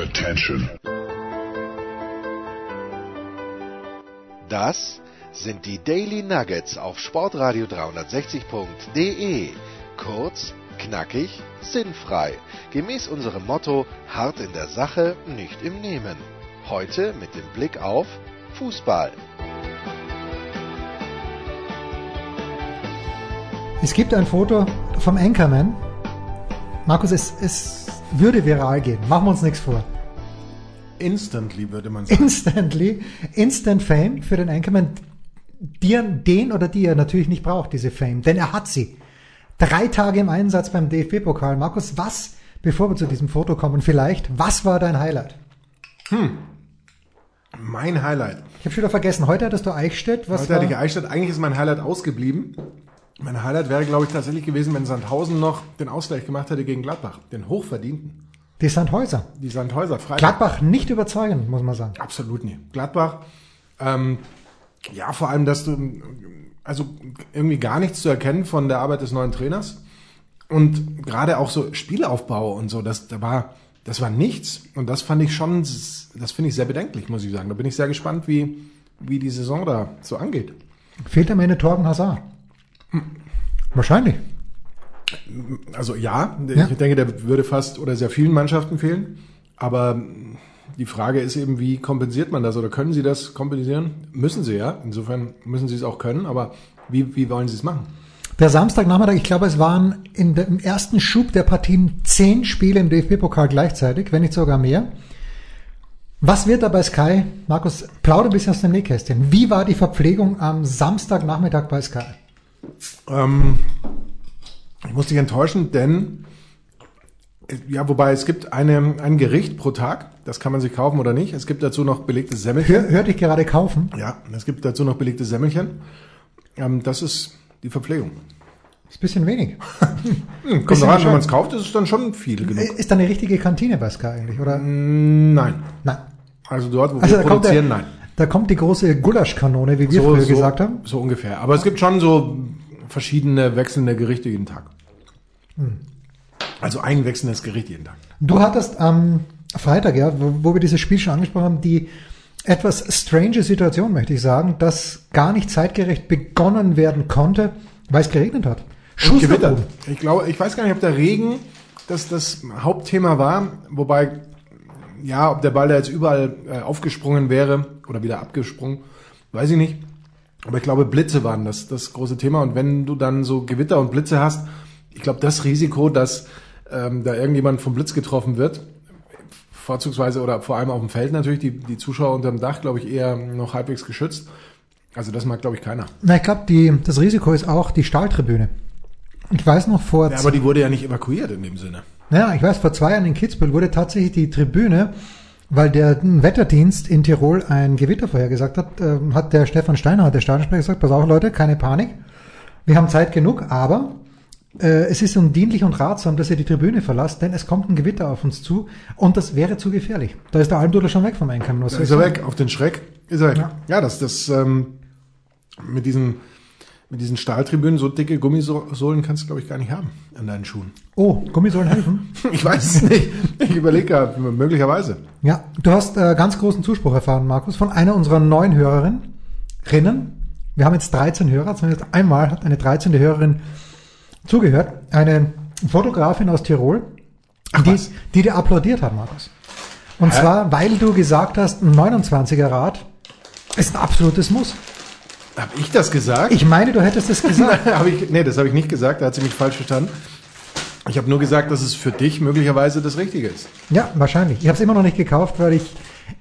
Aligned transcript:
Attention. 0.00 0.70
Das 4.48 5.02
sind 5.30 5.66
die 5.66 5.78
Daily 5.78 6.22
Nuggets 6.22 6.78
auf 6.78 6.98
Sportradio 6.98 7.66
360.de. 7.66 9.50
Kurz, 9.98 10.54
knackig, 10.78 11.42
sinnfrei. 11.60 12.32
Gemäß 12.70 13.08
unserem 13.08 13.44
Motto: 13.44 13.84
hart 14.08 14.40
in 14.40 14.54
der 14.54 14.68
Sache, 14.68 15.16
nicht 15.26 15.62
im 15.62 15.82
Nehmen. 15.82 16.16
Heute 16.70 17.12
mit 17.20 17.34
dem 17.34 17.46
Blick 17.52 17.82
auf 17.82 18.06
Fußball. 18.54 19.12
Es 23.82 23.92
gibt 23.92 24.14
ein 24.14 24.26
Foto 24.26 24.64
vom 24.98 25.18
Anchorman. 25.18 25.76
Markus, 26.86 27.12
es, 27.12 27.34
es 27.42 27.99
würde 28.12 28.44
viral 28.44 28.80
gehen. 28.80 28.98
Machen 29.08 29.26
wir 29.26 29.30
uns 29.30 29.42
nichts 29.42 29.60
vor. 29.60 29.82
Instantly 30.98 31.70
würde 31.70 31.90
man 31.90 32.06
sagen. 32.06 32.22
Instantly, 32.24 33.00
Instant 33.34 33.82
Fame 33.82 34.22
für 34.22 34.36
den 34.36 34.48
Anchorman, 34.48 34.90
er, 35.82 36.02
den 36.02 36.52
oder 36.52 36.68
die 36.68 36.84
er 36.86 36.94
natürlich 36.94 37.28
nicht 37.28 37.42
braucht, 37.42 37.72
diese 37.72 37.90
Fame, 37.90 38.22
denn 38.22 38.36
er 38.36 38.52
hat 38.52 38.66
sie. 38.68 38.96
Drei 39.58 39.88
Tage 39.88 40.20
im 40.20 40.28
Einsatz 40.30 40.70
beim 40.70 40.88
DFB-Pokal. 40.88 41.56
Markus, 41.56 41.98
was, 41.98 42.34
bevor 42.62 42.90
wir 42.90 42.96
zu 42.96 43.06
diesem 43.06 43.28
Foto 43.28 43.56
kommen, 43.56 43.82
vielleicht, 43.82 44.38
was 44.38 44.64
war 44.64 44.78
dein 44.78 44.98
Highlight? 44.98 45.34
Mein 47.58 48.02
Highlight. 48.02 48.38
Ich 48.58 48.64
habe 48.64 48.70
schon 48.74 48.82
wieder 48.82 48.90
vergessen, 48.90 49.26
heute 49.26 49.44
hattest 49.44 49.66
du 49.66 49.72
Eichstätt. 49.72 50.30
Was 50.30 50.42
Heute 50.42 50.50
war? 50.50 50.56
hatte 50.56 50.66
ich 50.66 50.76
Eichstätt. 50.76 51.04
Eigentlich 51.04 51.30
ist 51.30 51.38
mein 51.38 51.56
Highlight 51.58 51.80
ausgeblieben. 51.80 52.56
Mein 53.22 53.42
Highlight 53.42 53.68
wäre, 53.68 53.84
glaube 53.84 54.06
ich, 54.06 54.12
tatsächlich 54.12 54.44
gewesen, 54.44 54.74
wenn 54.74 54.86
Sandhausen 54.86 55.40
noch 55.40 55.62
den 55.78 55.88
Ausgleich 55.88 56.24
gemacht 56.24 56.50
hätte 56.50 56.64
gegen 56.64 56.82
Gladbach. 56.82 57.18
Den 57.30 57.48
hochverdienten. 57.48 58.28
Die 58.60 58.68
Sandhäuser. 58.68 59.26
Die 59.36 59.48
Sandhäuser 59.48 59.98
Freitag. 59.98 60.18
Gladbach 60.18 60.60
nicht 60.60 60.90
überzeugend, 60.90 61.48
muss 61.48 61.62
man 61.62 61.74
sagen. 61.74 61.94
Absolut 61.98 62.44
nicht. 62.44 62.72
Gladbach, 62.72 63.18
ähm, 63.78 64.18
ja, 64.92 65.12
vor 65.12 65.28
allem, 65.28 65.44
dass 65.44 65.64
du, 65.64 66.02
also 66.64 66.86
irgendwie 67.32 67.58
gar 67.58 67.80
nichts 67.80 68.02
zu 68.02 68.08
erkennen 68.08 68.44
von 68.44 68.68
der 68.68 68.78
Arbeit 68.78 69.02
des 69.02 69.12
neuen 69.12 69.32
Trainers. 69.32 69.82
Und 70.48 71.04
gerade 71.04 71.38
auch 71.38 71.50
so 71.50 71.72
Spielaufbau 71.72 72.52
und 72.52 72.70
so, 72.70 72.82
das, 72.82 73.08
da 73.08 73.20
war, 73.20 73.54
das 73.84 74.00
war 74.00 74.10
nichts. 74.10 74.62
Und 74.74 74.88
das 74.88 75.02
fand 75.02 75.22
ich 75.22 75.34
schon, 75.34 75.60
das 75.60 76.32
finde 76.32 76.48
ich 76.48 76.54
sehr 76.54 76.64
bedenklich, 76.64 77.08
muss 77.08 77.24
ich 77.24 77.32
sagen. 77.32 77.48
Da 77.48 77.54
bin 77.54 77.66
ich 77.66 77.76
sehr 77.76 77.88
gespannt, 77.88 78.26
wie, 78.28 78.58
wie 78.98 79.18
die 79.18 79.30
Saison 79.30 79.64
da 79.64 79.90
so 80.02 80.16
angeht. 80.16 80.52
Fehlt 81.06 81.30
am 81.30 81.40
Ende 81.40 81.56
Torgen 81.56 81.86
Hazard? 81.86 82.20
Wahrscheinlich. 83.74 84.14
Also 85.72 85.94
ja, 85.96 86.38
Ja. 86.48 86.68
ich 86.70 86.76
denke, 86.76 86.96
der 86.96 87.22
würde 87.24 87.44
fast 87.44 87.78
oder 87.78 87.96
sehr 87.96 88.10
vielen 88.10 88.32
Mannschaften 88.32 88.78
fehlen. 88.78 89.18
Aber 89.56 90.00
die 90.78 90.86
Frage 90.86 91.20
ist 91.20 91.36
eben, 91.36 91.58
wie 91.58 91.78
kompensiert 91.78 92.32
man 92.32 92.42
das 92.42 92.56
oder 92.56 92.68
können 92.68 92.92
sie 92.92 93.02
das 93.02 93.34
kompensieren? 93.34 93.90
Müssen 94.12 94.44
sie 94.44 94.56
ja. 94.56 94.78
Insofern 94.84 95.34
müssen 95.44 95.68
sie 95.68 95.74
es 95.74 95.82
auch 95.82 95.98
können. 95.98 96.26
Aber 96.26 96.54
wie, 96.88 97.14
wie 97.16 97.28
wollen 97.28 97.48
sie 97.48 97.54
es 97.56 97.62
machen? 97.62 97.86
Der 98.38 98.48
Samstagnachmittag, 98.48 99.14
ich 99.16 99.22
glaube, 99.22 99.46
es 99.46 99.58
waren 99.58 99.96
in 100.14 100.34
der, 100.34 100.48
im 100.48 100.58
ersten 100.60 100.98
Schub 100.98 101.32
der 101.32 101.42
Partien 101.42 102.00
zehn 102.04 102.44
Spiele 102.46 102.80
im 102.80 102.88
DFB-Pokal 102.88 103.48
gleichzeitig, 103.48 104.12
wenn 104.12 104.22
nicht 104.22 104.32
sogar 104.32 104.56
mehr. 104.56 104.88
Was 106.22 106.46
wird 106.46 106.62
da 106.62 106.68
bei 106.68 106.82
Sky? 106.82 107.24
Markus, 107.48 107.86
plauder 108.02 108.24
ein 108.28 108.30
bisschen 108.32 108.52
aus 108.54 108.60
dem 108.62 108.72
Nähkästchen. 108.72 109.30
Wie 109.32 109.50
war 109.50 109.64
die 109.64 109.74
Verpflegung 109.74 110.40
am 110.40 110.64
Samstagnachmittag 110.64 111.68
bei 111.68 111.80
Sky? 111.82 112.04
Ähm, 113.08 113.58
ich 114.86 114.92
muss 114.92 115.06
dich 115.06 115.18
enttäuschen, 115.18 115.72
denn 115.72 116.24
äh, 117.48 117.56
ja, 117.68 117.88
wobei 117.88 118.12
es 118.12 118.26
gibt 118.26 118.52
eine, 118.52 118.96
ein 119.02 119.18
Gericht 119.18 119.56
pro 119.56 119.70
Tag, 119.70 120.10
das 120.24 120.40
kann 120.40 120.52
man 120.52 120.60
sich 120.60 120.72
kaufen 120.72 120.98
oder 120.98 121.12
nicht. 121.12 121.32
Es 121.34 121.46
gibt 121.46 121.62
dazu 121.62 121.84
noch 121.84 122.00
belegtes 122.00 122.42
Semmelchen. 122.42 122.74
Hör, 122.74 122.88
hörte 122.88 123.10
ich 123.10 123.16
gerade 123.16 123.44
kaufen. 123.44 123.90
Ja, 123.96 124.18
es 124.32 124.44
gibt 124.44 124.64
dazu 124.64 124.84
noch 124.84 124.96
belegtes 124.96 125.28
Semmelchen. 125.28 125.80
Ähm, 126.56 126.82
das 126.82 127.02
ist 127.02 127.34
die 127.62 127.70
Verpflegung. 127.70 128.12
Ist 128.88 128.96
ein 128.96 129.00
bisschen 129.00 129.26
wenig. 129.26 129.56
Hm, 130.42 130.64
kommt 130.64 130.68
Bisschen 130.68 130.88
an, 130.88 131.04
wenn 131.04 131.12
man 131.12 131.20
es 131.20 131.28
kauft, 131.28 131.52
ist 131.52 131.66
es 131.66 131.72
dann 131.72 131.86
schon 131.86 132.14
viel 132.14 132.46
genug. 132.46 132.64
Ist 132.64 132.90
da 132.90 132.94
eine 132.94 133.06
richtige 133.06 133.36
Kantine 133.36 133.76
bei 133.76 133.90
Sky 133.90 134.06
eigentlich, 134.06 134.40
oder? 134.40 134.58
Nein. 134.58 135.62
Nein. 135.84 135.98
Also 136.48 136.70
dort, 136.70 136.94
wo 136.94 136.98
Also 136.98 137.18
wir 137.18 137.24
produzieren, 137.24 137.68
der, 137.68 137.76
nein. 137.76 137.84
Da 138.20 138.26
kommt 138.26 138.50
die 138.50 138.56
große 138.56 139.00
Gulaschkanone, 139.00 139.78
wie 139.78 139.90
wir 139.90 140.02
früher 140.02 140.26
gesagt 140.26 140.60
haben. 140.60 140.80
So 140.84 141.00
ungefähr. 141.00 141.40
Aber 141.40 141.54
es 141.54 141.62
gibt 141.62 141.80
schon 141.80 142.00
so 142.00 142.36
verschiedene 142.88 143.56
wechselnde 143.56 143.96
Gerichte 143.96 144.28
jeden 144.28 144.44
Tag. 144.44 144.64
Hm. 145.56 145.78
Also 146.60 146.80
ein 146.80 147.06
wechselndes 147.06 147.42
Gericht 147.42 147.70
jeden 147.70 147.84
Tag. 147.84 147.96
Du 148.20 148.40
hattest 148.40 148.78
am 148.78 149.20
Freitag, 149.56 149.96
ja, 149.96 150.12
wo, 150.18 150.52
wir 150.52 150.60
dieses 150.60 150.80
Spiel 150.80 150.98
schon 150.98 151.14
angesprochen 151.14 151.44
haben, 151.44 151.60
die 151.62 151.88
etwas 152.44 152.84
strange 152.94 153.42
Situation, 153.42 153.94
möchte 153.94 154.12
ich 154.12 154.20
sagen, 154.20 154.56
dass 154.58 155.06
gar 155.14 155.32
nicht 155.32 155.50
zeitgerecht 155.50 156.06
begonnen 156.06 156.76
werden 156.76 157.08
konnte, 157.08 157.52
weil 157.88 158.02
es 158.02 158.10
geregnet 158.10 158.44
hat. 158.44 158.64
Und 159.10 159.20
gewittert. 159.20 159.62
Ich 159.86 159.98
glaube, 159.98 160.28
ich 160.28 160.38
weiß 160.38 160.56
gar 160.56 160.64
nicht, 160.64 160.74
ob 160.74 160.80
der 160.80 160.94
Regen 160.94 161.36
das 161.88 162.08
das 162.08 162.42
Hauptthema 162.60 163.16
war, 163.16 163.48
wobei 163.70 164.20
ja, 165.04 165.30
ob 165.30 165.42
der 165.42 165.50
Ball 165.50 165.68
da 165.68 165.76
jetzt 165.76 165.88
überall 165.88 166.34
äh, 166.48 166.60
aufgesprungen 166.60 167.28
wäre 167.28 167.66
oder 167.88 168.02
wieder 168.02 168.20
abgesprungen, 168.20 168.78
weiß 169.32 169.50
ich 169.50 169.56
nicht. 169.56 169.76
Aber 170.46 170.56
ich 170.56 170.62
glaube, 170.62 170.84
Blitze 170.84 171.22
waren 171.22 171.44
das 171.44 171.68
das 171.68 171.92
große 171.92 172.16
Thema. 172.16 172.42
Und 172.42 172.54
wenn 172.54 172.86
du 172.86 172.94
dann 172.94 173.24
so 173.24 173.42
Gewitter 173.42 173.78
und 173.78 173.90
Blitze 173.90 174.20
hast, 174.20 174.46
ich 174.92 175.02
glaube, 175.02 175.20
das 175.20 175.44
Risiko, 175.44 175.88
dass 175.90 176.26
ähm, 176.70 177.04
da 177.04 177.14
irgendjemand 177.14 177.60
vom 177.60 177.74
Blitz 177.74 177.94
getroffen 177.94 178.36
wird, 178.36 178.62
vorzugsweise 179.52 180.22
oder 180.22 180.40
vor 180.40 180.56
allem 180.56 180.70
auf 180.70 180.80
dem 180.80 180.88
Feld 180.88 181.12
natürlich, 181.12 181.40
die, 181.40 181.50
die 181.50 181.76
Zuschauer 181.76 182.14
unterm 182.14 182.40
Dach, 182.40 182.60
glaube 182.60 182.78
ich, 182.78 182.90
eher 182.90 183.16
noch 183.16 183.54
halbwegs 183.54 183.84
geschützt. 183.84 184.28
Also 184.94 185.12
das 185.12 185.24
mag, 185.24 185.40
glaube 185.40 185.56
ich, 185.56 185.62
keiner. 185.62 185.86
Na, 186.02 186.16
ich 186.16 186.22
glaube, 186.22 186.42
die, 186.48 186.72
das 186.82 187.00
Risiko 187.00 187.32
ist 187.32 187.48
auch 187.48 187.70
die 187.70 187.84
Stahltribüne. 187.84 188.48
Ich 189.30 189.46
weiß 189.46 189.68
noch 189.68 189.80
vor, 189.80 190.10
Ja, 190.10 190.18
aber 190.18 190.32
die 190.32 190.42
wurde 190.42 190.60
ja 190.60 190.68
nicht 190.68 190.84
evakuiert 190.84 191.30
in 191.30 191.42
dem 191.42 191.56
Sinne. 191.56 191.84
Ja, 192.10 192.34
ich 192.34 192.42
weiß, 192.42 192.58
vor 192.58 192.72
zwei 192.72 192.92
Jahren 192.92 193.06
in 193.06 193.14
Kitzbühel 193.14 193.52
wurde 193.52 193.70
tatsächlich 193.70 194.12
die 194.12 194.30
Tribüne, 194.30 194.92
weil 195.48 195.70
der 195.70 195.98
Wetterdienst 196.02 196.88
in 196.88 197.02
Tirol 197.02 197.44
ein 197.48 197.76
Gewitter 197.76 198.08
vorhergesagt 198.08 198.56
hat, 198.58 198.80
ähm, 198.80 199.14
hat 199.14 199.32
der 199.32 199.46
Stefan 199.46 199.76
Steiner, 199.76 200.10
der 200.10 200.20
Stadionsprecher, 200.20 200.60
gesagt, 200.60 200.80
pass 200.80 200.90
auf 200.90 201.06
Leute, 201.06 201.30
keine 201.30 201.56
Panik. 201.56 201.90
Wir 202.66 202.76
haben 202.76 202.88
Zeit 202.88 203.12
genug, 203.12 203.44
aber 203.48 203.96
äh, 204.58 204.84
es 204.88 205.02
ist 205.02 205.16
undienlich 205.16 205.64
und 205.64 205.78
ratsam, 205.78 206.16
dass 206.16 206.30
ihr 206.30 206.36
die 206.36 206.44
Tribüne 206.44 206.82
verlasst, 206.82 207.22
denn 207.22 207.32
es 207.32 207.46
kommt 207.46 207.68
ein 207.68 207.76
Gewitter 207.76 208.08
auf 208.08 208.24
uns 208.24 208.42
zu 208.42 208.68
und 208.96 209.16
das 209.16 209.34
wäre 209.34 209.56
zu 209.56 209.70
gefährlich. 209.70 210.16
Da 210.32 210.40
ist 210.40 210.50
der 210.50 210.58
Almdudler 210.58 210.88
schon 210.88 211.04
weg 211.04 211.16
vom 211.16 211.30
Einkommen. 211.30 211.62
Was 211.62 211.76
Da 211.76 211.80
ist 211.80 211.90
er 211.90 211.98
weg, 211.98 212.22
auf 212.24 212.34
den 212.34 212.48
Schreck 212.48 212.82
ist 213.08 213.20
er 213.20 213.30
weg. 213.30 213.38
Ja. 213.38 213.52
Ja, 213.68 213.80
das, 213.80 213.98
das 213.98 214.28
ähm, 214.28 214.78
mit 215.68 215.86
diesen 215.86 216.16
mit 216.90 217.00
diesen 217.00 217.16
Stahltribünen, 217.16 217.78
so 217.78 217.88
dicke 217.88 218.18
Gummisohlen 218.18 219.02
kannst 219.02 219.22
du, 219.22 219.26
glaube 219.28 219.40
ich, 219.40 219.48
gar 219.48 219.58
nicht 219.58 219.70
haben 219.70 219.90
an 220.18 220.26
deinen 220.26 220.44
Schuhen. 220.44 220.72
Oh, 220.96 221.22
Gummisohlen 221.32 221.68
helfen. 221.68 222.12
Ich 222.32 222.44
weiß 222.44 222.74
es 222.74 222.82
nicht. 222.82 223.08
Ich 223.38 223.54
überlege 223.54 223.86
gerade, 223.86 224.20
möglicherweise. 224.20 224.96
Ja, 225.22 225.44
du 225.62 225.70
hast 225.70 225.96
äh, 225.96 226.14
ganz 226.16 226.38
großen 226.38 226.64
Zuspruch 226.64 226.92
erfahren, 226.92 227.26
Markus, 227.28 227.54
von 227.54 227.70
einer 227.70 227.94
unserer 227.94 228.18
neuen 228.18 228.54
Hörerinnen. 228.54 229.02
Wir 230.56 230.64
haben 230.64 230.74
jetzt 230.74 230.92
13 230.92 231.30
Hörer, 231.30 231.54
zumindest 231.54 231.86
einmal 231.92 232.30
hat 232.30 232.44
eine 232.44 232.56
13. 232.56 232.92
Hörerin 232.98 233.40
zugehört. 234.26 234.72
Eine 234.90 235.32
Fotografin 235.68 236.28
aus 236.28 236.42
Tirol, 236.42 236.82
die, 237.64 237.72
was? 237.72 237.90
die 238.14 238.22
dir 238.22 238.34
applaudiert 238.34 238.82
hat, 238.82 238.96
Markus. 238.96 239.30
Und 240.00 240.12
Hä? 240.12 240.20
zwar, 240.20 240.50
weil 240.50 240.76
du 240.76 240.92
gesagt 240.92 241.38
hast, 241.38 241.62
ein 241.62 241.72
29er 241.72 242.50
Rad 242.50 242.84
ist 243.56 243.76
ein 243.76 243.80
absolutes 243.80 244.30
Muss. 244.30 244.54
Habe 245.40 245.52
ich 245.58 245.70
das 245.70 245.90
gesagt? 245.90 246.32
Ich 246.32 246.44
meine, 246.44 246.72
du 246.72 246.80
hättest 246.82 247.10
es 247.10 247.22
gesagt. 247.22 247.64
hab 247.66 247.86
ich, 247.86 248.10
nee, 248.10 248.24
das 248.24 248.36
habe 248.38 248.48
ich 248.48 248.54
nicht 248.54 248.68
gesagt, 248.68 249.00
da 249.00 249.06
hat 249.06 249.14
sie 249.14 249.22
mich 249.22 249.34
falsch 249.34 249.56
verstanden. 249.56 249.90
Ich 250.88 250.98
habe 250.98 251.08
nur 251.08 251.18
gesagt, 251.18 251.50
dass 251.50 251.60
es 251.62 251.74
für 251.74 251.92
dich 251.92 252.20
möglicherweise 252.20 252.82
das 252.82 252.96
Richtige 252.96 253.28
ist. 253.28 253.48
ja, 253.70 253.90
wahrscheinlich. 253.94 254.38
Ich 254.40 254.48
habe 254.48 254.56
es 254.56 254.60
immer 254.60 254.74
noch 254.74 254.82
nicht 254.82 254.96
gekauft, 254.96 255.34
weil 255.38 255.54
ich 255.54 255.62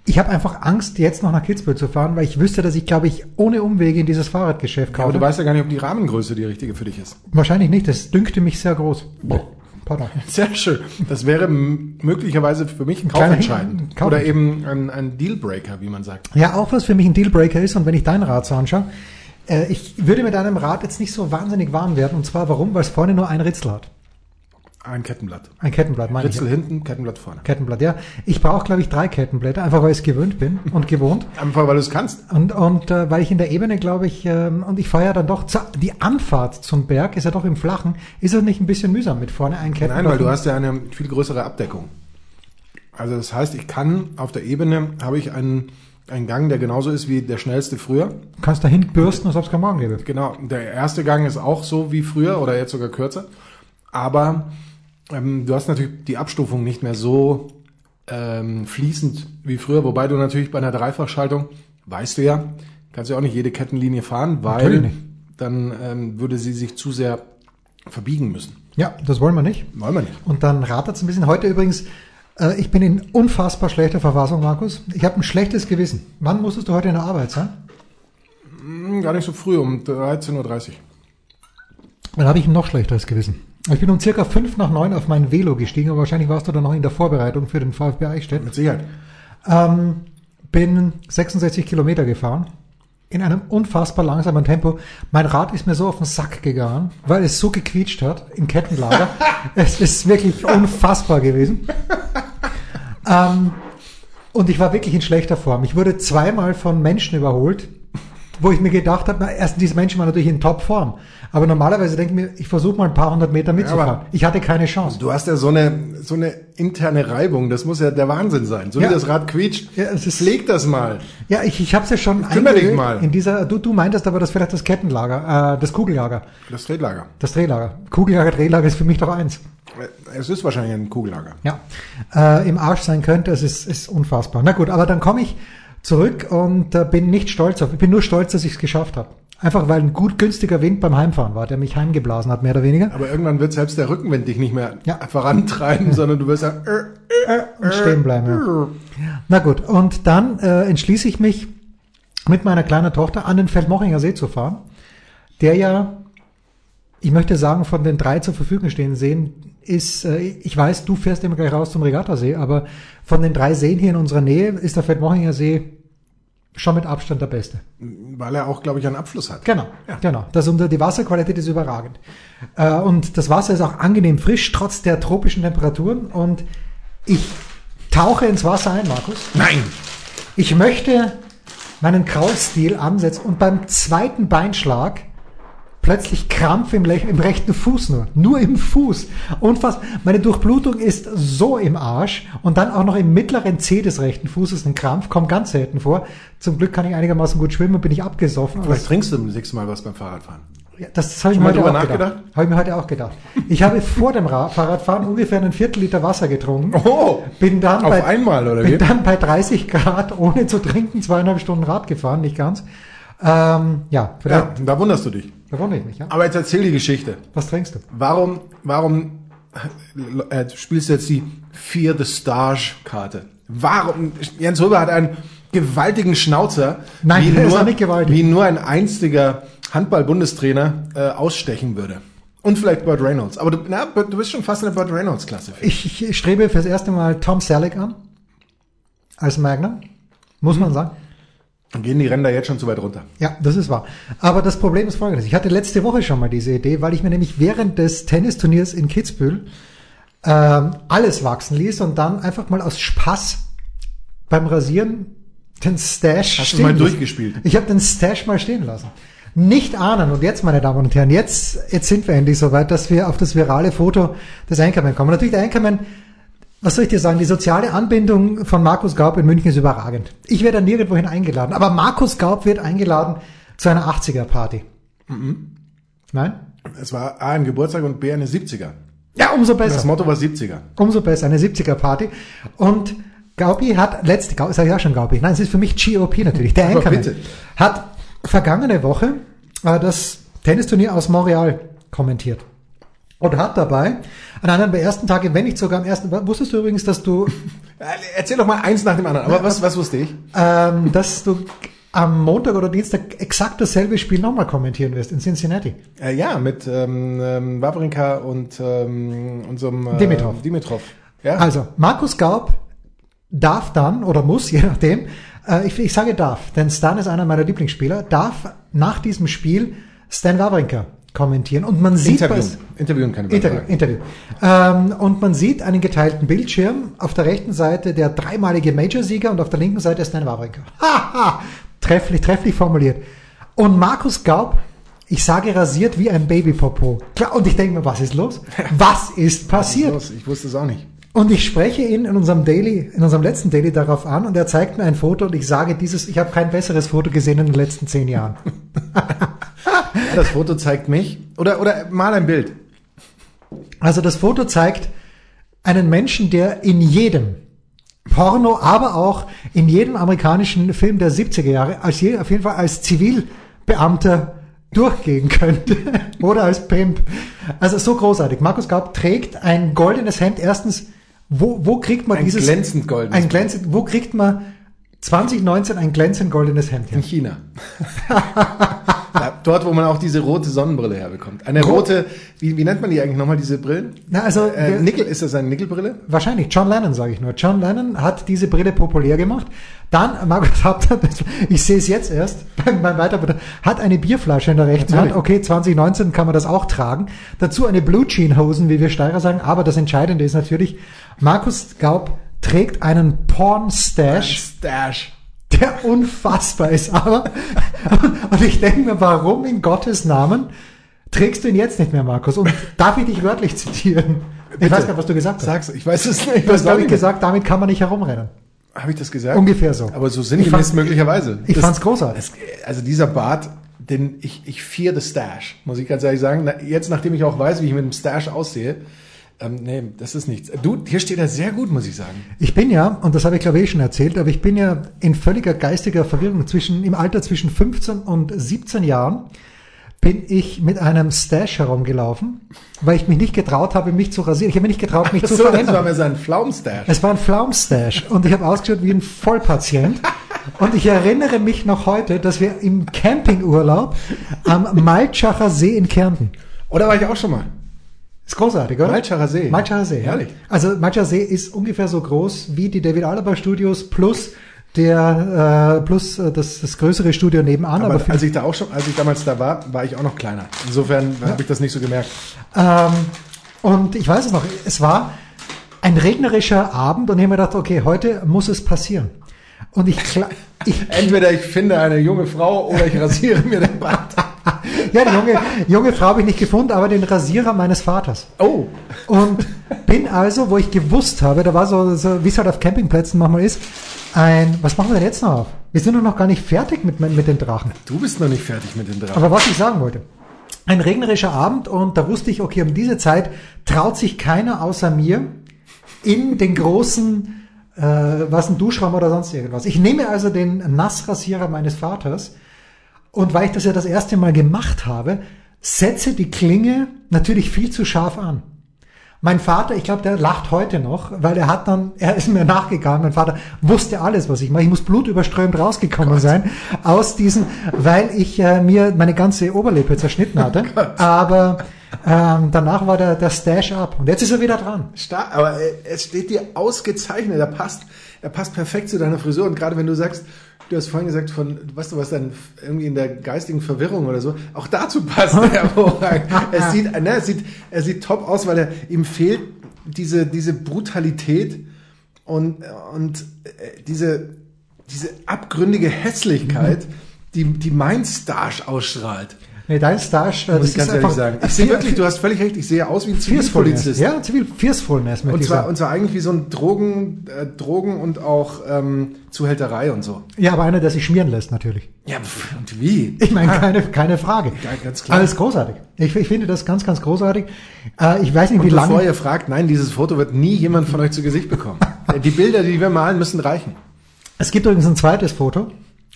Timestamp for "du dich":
215.05-215.31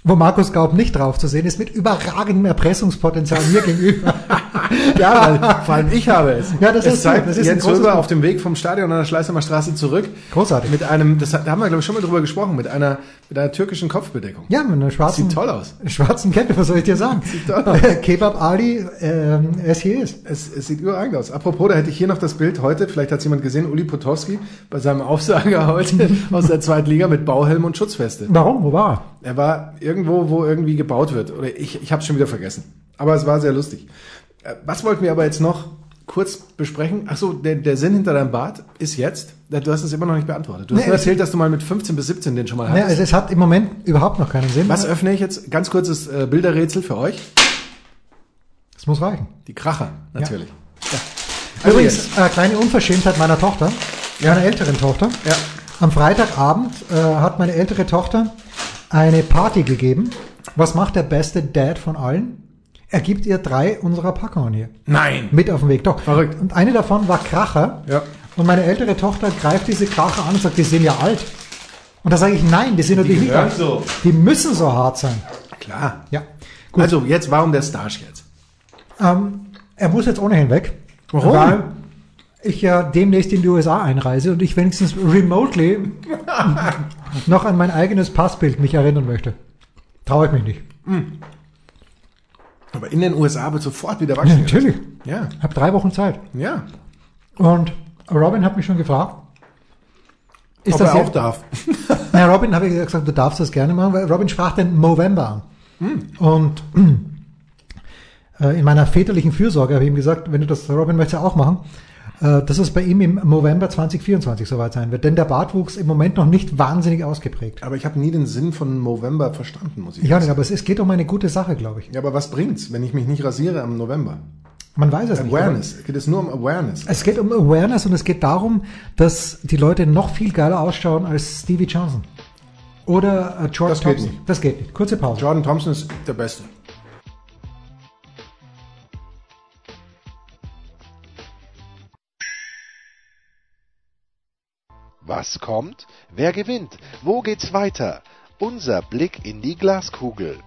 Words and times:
wo 0.04 0.16
Markus 0.16 0.52
Gaub 0.52 0.74
nicht 0.74 0.96
drauf 0.96 1.18
zu 1.18 1.28
sehen 1.28 1.46
ist, 1.46 1.60
mit 1.60 1.70
überragendem 1.70 2.46
Erpressungspotenzial 2.46 3.42
mir 3.52 3.62
gegenüber. 3.62 4.14
Ja, 4.98 5.40
weil 5.40 5.66
vor 5.66 5.76
allem 5.76 5.92
ich 5.92 6.10
habe 6.10 6.32
es. 6.32 6.54
Ja, 6.60 6.72
das 6.72 6.86
es 6.86 6.96
ist 6.96 7.04
zeigt. 7.04 7.28
Das 7.28 7.38
ist 7.38 7.46
Jens 7.46 7.66
Röber 7.66 7.96
auf 7.96 8.08
dem 8.08 8.22
Weg 8.22 8.42
vom 8.42 8.56
Stadion 8.56 8.92
an 8.92 9.00
der 9.00 9.06
Schleißheimer 9.06 9.42
Straße 9.42 9.76
zurück. 9.76 10.06
Großartig. 10.32 10.72
Mit 10.72 10.84
einem, 10.84 11.20
das 11.20 11.32
da 11.32 11.46
haben 11.46 11.60
wir 11.60 11.68
glaube 11.68 11.80
ich 11.80 11.86
schon 11.86 11.96
mal 11.96 12.02
drüber 12.02 12.22
gesprochen, 12.22 12.56
mit 12.56 12.68
einer, 12.68 12.98
mit 13.30 13.38
einer 13.38 13.52
türkischen 13.52 13.90
Kopfbedeckung. 13.90 14.46
Ja, 14.50 14.64
mit 14.64 14.74
einer 14.74 14.90
schwarzen, 14.90 15.26
Sieht 15.26 15.34
toll 15.34 15.50
aus. 15.50 15.76
schwarzen 15.86 16.32
Kette, 16.32 16.58
was 16.58 16.68
soll 16.68 16.78
ich 16.78 16.84
dir 16.86 16.96
sagen? 16.96 17.22
Sieht 17.32 17.48
toll 17.48 17.64
aus. 17.64 17.80
Kebab 18.02 18.42
Ali, 18.42 18.86
ähm, 19.00 19.50
es 19.64 19.82
hier 19.82 20.02
ist. 20.02 20.26
Es, 20.26 20.50
es 20.56 20.68
sieht 20.68 20.82
überragend 20.82 21.16
aus. 21.18 21.32
Apropos, 21.32 21.70
da 21.70 21.76
hätte 21.76 21.90
ich 21.90 21.98
hier 21.98 22.08
noch 22.08 22.18
das 22.18 22.36
Bild 22.36 22.62
heute, 22.62 22.88
vielleicht 22.88 23.12
hat 23.12 23.24
jemand 23.24 23.42
gesehen, 23.42 23.70
Uli 23.70 23.84
Potowski 23.84 24.40
bei 24.70 24.80
seinem 24.80 25.02
Aufsager 25.02 25.68
heute 25.74 26.10
aus 26.32 26.48
der 26.48 26.62
zweiten 26.62 26.90
Liga 26.90 27.08
mit 27.08 27.26
Bauhelm 27.26 27.66
und 27.66 27.78
Schutzweste. 27.78 28.26
Warum? 28.30 28.64
Wo 28.64 28.74
war 28.74 29.13
Er 29.24 29.38
war 29.38 29.74
irgendwo, 29.80 30.30
wo 30.30 30.46
irgendwie 30.46 30.76
gebaut 30.76 31.14
wird. 31.14 31.32
Oder 31.32 31.56
ich, 31.58 31.82
ich 31.82 31.92
habe 31.92 32.02
es 32.02 32.08
schon 32.08 32.16
wieder 32.18 32.28
vergessen. 32.28 32.64
Aber 32.98 33.16
es 33.16 33.26
war 33.26 33.40
sehr 33.40 33.54
lustig. 33.54 33.88
Äh, 34.44 34.56
Was 34.66 34.84
wollten 34.84 35.04
wir 35.04 35.12
aber 35.12 35.24
jetzt 35.26 35.40
noch 35.42 35.68
kurz 36.06 36.38
besprechen? 36.38 37.08
Ach 37.08 37.16
so, 37.18 37.32
der, 37.34 37.56
der 37.56 37.78
Sinn 37.78 37.94
hinter 37.94 38.14
deinem 38.14 38.32
Bart 38.32 38.64
ist 38.80 38.98
jetzt, 38.98 39.30
du 39.50 39.72
hast 39.72 39.84
es 39.84 39.94
immer 39.94 40.06
noch 40.06 40.16
nicht 40.16 40.28
beantwortet. 40.28 40.70
Du 40.70 40.76
hast 40.76 40.82
Nee, 40.82 40.88
nur 40.88 40.96
es- 40.96 41.02
erzählt, 41.02 41.20
dass 41.22 41.32
du 41.32 41.38
mal 41.38 41.50
mit 41.50 41.64
15 41.64 41.96
bis 41.96 42.08
17 42.08 42.36
den 42.36 42.46
schon 42.48 42.58
mal? 42.58 42.66
Ja, 42.66 42.72
hattest. 42.72 42.90
also 42.90 43.04
es 43.04 43.14
hat 43.14 43.32
im 43.32 43.40
Moment 43.40 43.88
überhaupt 43.88 44.20
noch 44.20 44.30
keinen 44.30 44.50
Sinn. 44.50 44.68
Was 44.70 44.86
öffne 44.86 45.14
ich 45.14 45.20
jetzt? 45.22 45.50
Ganz 45.50 45.70
kurzes 45.70 46.08
äh, 46.08 46.28
Bilderrätsel 46.30 46.82
für 46.84 46.98
euch. 46.98 47.20
Das 48.76 48.88
muss 48.88 49.02
reichen. 49.02 49.28
Die 49.48 49.54
Kracher, 49.54 49.92
natürlich. 50.14 50.50
Ja. 50.92 51.00
Also 51.64 51.78
Übrigens, 51.80 52.18
äh, 52.18 52.30
kleine 52.30 52.58
Unverschämtheit 52.58 53.18
meiner 53.18 53.40
Tochter. 53.40 53.72
meiner 54.20 54.44
älteren 54.44 54.78
Tochter. 54.78 55.08
Ja. 55.24 55.34
Am 55.80 55.92
Freitagabend 55.92 56.74
äh, 56.92 56.96
hat 56.96 57.40
meine 57.40 57.54
ältere 57.54 57.86
Tochter 57.86 58.34
eine 58.94 59.24
Party 59.24 59.64
gegeben. 59.64 60.10
Was 60.56 60.76
macht 60.76 60.96
der 60.96 61.04
beste 61.04 61.42
Dad 61.42 61.80
von 61.80 61.96
allen? 61.96 62.38
Er 62.90 63.02
gibt 63.02 63.26
ihr 63.26 63.40
drei 63.40 63.80
unserer 63.80 64.12
Packungen 64.12 64.54
hier. 64.54 64.70
Nein. 64.86 65.30
Mit 65.32 65.50
auf 65.50 65.62
den 65.62 65.70
Weg, 65.70 65.84
doch. 65.84 66.00
Verrückt. 66.00 66.40
Und 66.40 66.54
eine 66.54 66.74
davon 66.74 67.08
war 67.08 67.18
Kracher. 67.18 67.84
Ja. 67.88 68.04
Und 68.36 68.46
meine 68.46 68.64
ältere 68.64 68.96
Tochter 68.96 69.32
greift 69.42 69.68
diese 69.68 69.88
Kracher 69.88 70.24
an 70.26 70.36
und 70.36 70.42
sagt, 70.42 70.58
die 70.58 70.64
sind 70.64 70.84
ja 70.84 70.96
alt. 71.02 71.26
Und 72.04 72.12
da 72.12 72.18
sage 72.18 72.36
ich, 72.36 72.44
nein, 72.44 72.76
die 72.76 72.84
sind 72.84 72.98
natürlich 72.98 73.22
nicht 73.22 73.30
gehören 73.30 73.50
alt. 73.50 73.58
so. 73.58 73.84
Die 74.04 74.12
müssen 74.12 74.54
so 74.54 74.72
hart 74.72 75.00
sein. 75.00 75.16
Klar. 75.60 76.06
Ja. 76.12 76.22
Gut. 76.72 76.84
Also, 76.84 77.02
jetzt, 77.02 77.32
warum 77.32 77.52
der 77.52 77.62
Starch 77.64 78.00
jetzt? 78.08 78.26
Ähm, 79.00 79.48
er 79.76 79.90
muss 79.90 80.06
jetzt 80.06 80.20
ohnehin 80.20 80.50
weg. 80.52 80.74
Warum? 81.12 81.34
Weil 81.34 81.64
ich 82.44 82.62
ja 82.62 82.84
demnächst 82.84 83.34
in 83.34 83.42
die 83.42 83.48
USA 83.48 83.82
einreise 83.82 84.34
und 84.34 84.42
ich 84.42 84.56
wenigstens 84.56 84.96
remotely 84.98 85.80
noch 87.28 87.46
an 87.46 87.58
mein 87.58 87.72
eigenes 87.72 88.10
Passbild 88.12 88.60
mich 88.60 88.74
erinnern 88.74 89.06
möchte. 89.06 89.34
Traue 90.06 90.28
ich 90.28 90.32
mich 90.32 90.44
nicht. 90.44 90.62
Aber 92.74 92.92
in 92.92 93.02
den 93.02 93.14
USA 93.14 93.52
wird 93.54 93.64
sofort 93.64 94.02
wieder 94.02 94.16
Ja, 94.16 94.22
wachsen. 94.22 94.42
natürlich. 94.42 94.76
Ja. 95.06 95.30
Ich 95.38 95.44
habe 95.44 95.54
drei 95.54 95.74
Wochen 95.74 95.92
Zeit. 95.92 96.20
Ja. 96.34 96.64
Und 97.38 97.72
Robin 98.12 98.44
hat 98.44 98.58
mich 98.58 98.66
schon 98.66 98.78
gefragt, 98.78 99.16
ist 100.64 100.74
Ob 100.76 100.80
das 100.80 100.94
er 100.96 101.02
auch 101.02 101.10
darf. 101.10 101.44
Na, 102.14 102.32
Robin 102.32 102.56
habe 102.56 102.68
ich 102.68 102.74
gesagt, 102.74 103.08
du 103.08 103.12
darfst 103.12 103.40
das 103.40 103.52
gerne 103.52 103.74
machen, 103.74 103.94
weil 103.94 104.12
Robin 104.12 104.30
sprach 104.30 104.54
den 104.54 104.80
November 104.80 105.44
an. 105.80 106.04
Und 106.20 106.64
äh, 108.40 108.58
in 108.60 108.64
meiner 108.64 108.88
väterlichen 108.88 109.32
Fürsorge 109.34 109.74
habe 109.74 109.84
ich 109.84 109.90
ihm 109.90 109.96
gesagt, 109.96 110.32
wenn 110.32 110.42
du 110.42 110.48
das, 110.48 110.70
Robin 110.70 110.96
möchte 110.96 111.14
ja 111.18 111.22
auch 111.22 111.36
machen, 111.36 111.58
dass 112.20 112.58
es 112.58 112.72
bei 112.72 112.82
ihm 112.82 113.02
im 113.02 113.16
November 113.24 113.70
2024 113.70 114.48
soweit 114.48 114.74
sein 114.74 114.92
wird. 114.92 115.04
Denn 115.04 115.16
der 115.16 115.26
Bartwuchs 115.26 115.76
im 115.76 115.88
Moment 115.88 116.16
noch 116.18 116.26
nicht 116.26 116.58
wahnsinnig 116.58 117.04
ausgeprägt. 117.04 117.64
Aber 117.64 117.76
ich 117.76 117.86
habe 117.86 118.00
nie 118.00 118.12
den 118.12 118.26
Sinn 118.28 118.54
von 118.54 118.82
November 118.84 119.34
verstanden, 119.34 119.82
muss 119.82 119.98
ich 119.98 120.04
nicht, 120.04 120.12
sagen. 120.12 120.30
aber 120.30 120.42
es, 120.42 120.52
es 120.52 120.64
geht 120.64 120.80
um 120.80 120.90
eine 120.92 121.06
gute 121.06 121.28
Sache, 121.30 121.56
glaube 121.56 121.82
ich. 121.82 121.90
Ja, 121.94 122.00
aber 122.00 122.14
was 122.14 122.30
bringt's, 122.32 122.72
wenn 122.72 122.84
ich 122.84 122.94
mich 122.94 123.08
nicht 123.08 123.24
rasiere 123.24 123.62
am 123.62 123.78
November? 123.78 124.20
Man 124.76 124.92
weiß 124.92 125.10
es 125.12 125.22
nicht. 125.24 125.32
Awareness. 125.34 125.84
Geht 125.86 125.96
es 125.96 126.08
nur 126.08 126.20
um 126.20 126.30
Awareness? 126.30 126.86
Es 126.88 127.04
geht 127.04 127.20
um 127.20 127.32
Awareness 127.32 127.86
und 127.86 127.94
es 127.94 128.04
geht 128.04 128.24
darum, 128.24 128.64
dass 128.96 129.40
die 129.44 129.58
Leute 129.58 129.86
noch 129.86 130.10
viel 130.10 130.32
geiler 130.32 130.62
ausschauen 130.62 131.06
als 131.06 131.42
Stevie 131.42 131.66
Johnson. 131.66 132.04
Oder 132.86 133.38
äh, 133.44 133.50
George 133.50 133.74
Das 133.76 133.80
geht 133.82 133.98
Thompson. 133.98 134.10
nicht. 134.10 134.30
Das 134.30 134.42
geht 134.42 134.60
nicht. 134.62 134.74
Kurze 134.74 134.98
Pause. 134.98 135.22
Jordan 135.22 135.44
Thompson 135.44 135.72
ist 135.74 135.88
der 136.08 136.14
Beste. 136.14 136.44
Was 145.06 145.40
kommt? 145.40 145.86
Wer 146.16 146.32
gewinnt? 146.32 146.78
Wo 147.02 147.22
geht's 147.22 147.52
weiter? 147.52 148.02
Unser 148.40 148.82
Blick 148.82 149.26
in 149.26 149.42
die 149.42 149.56
Glaskugel. 149.56 150.38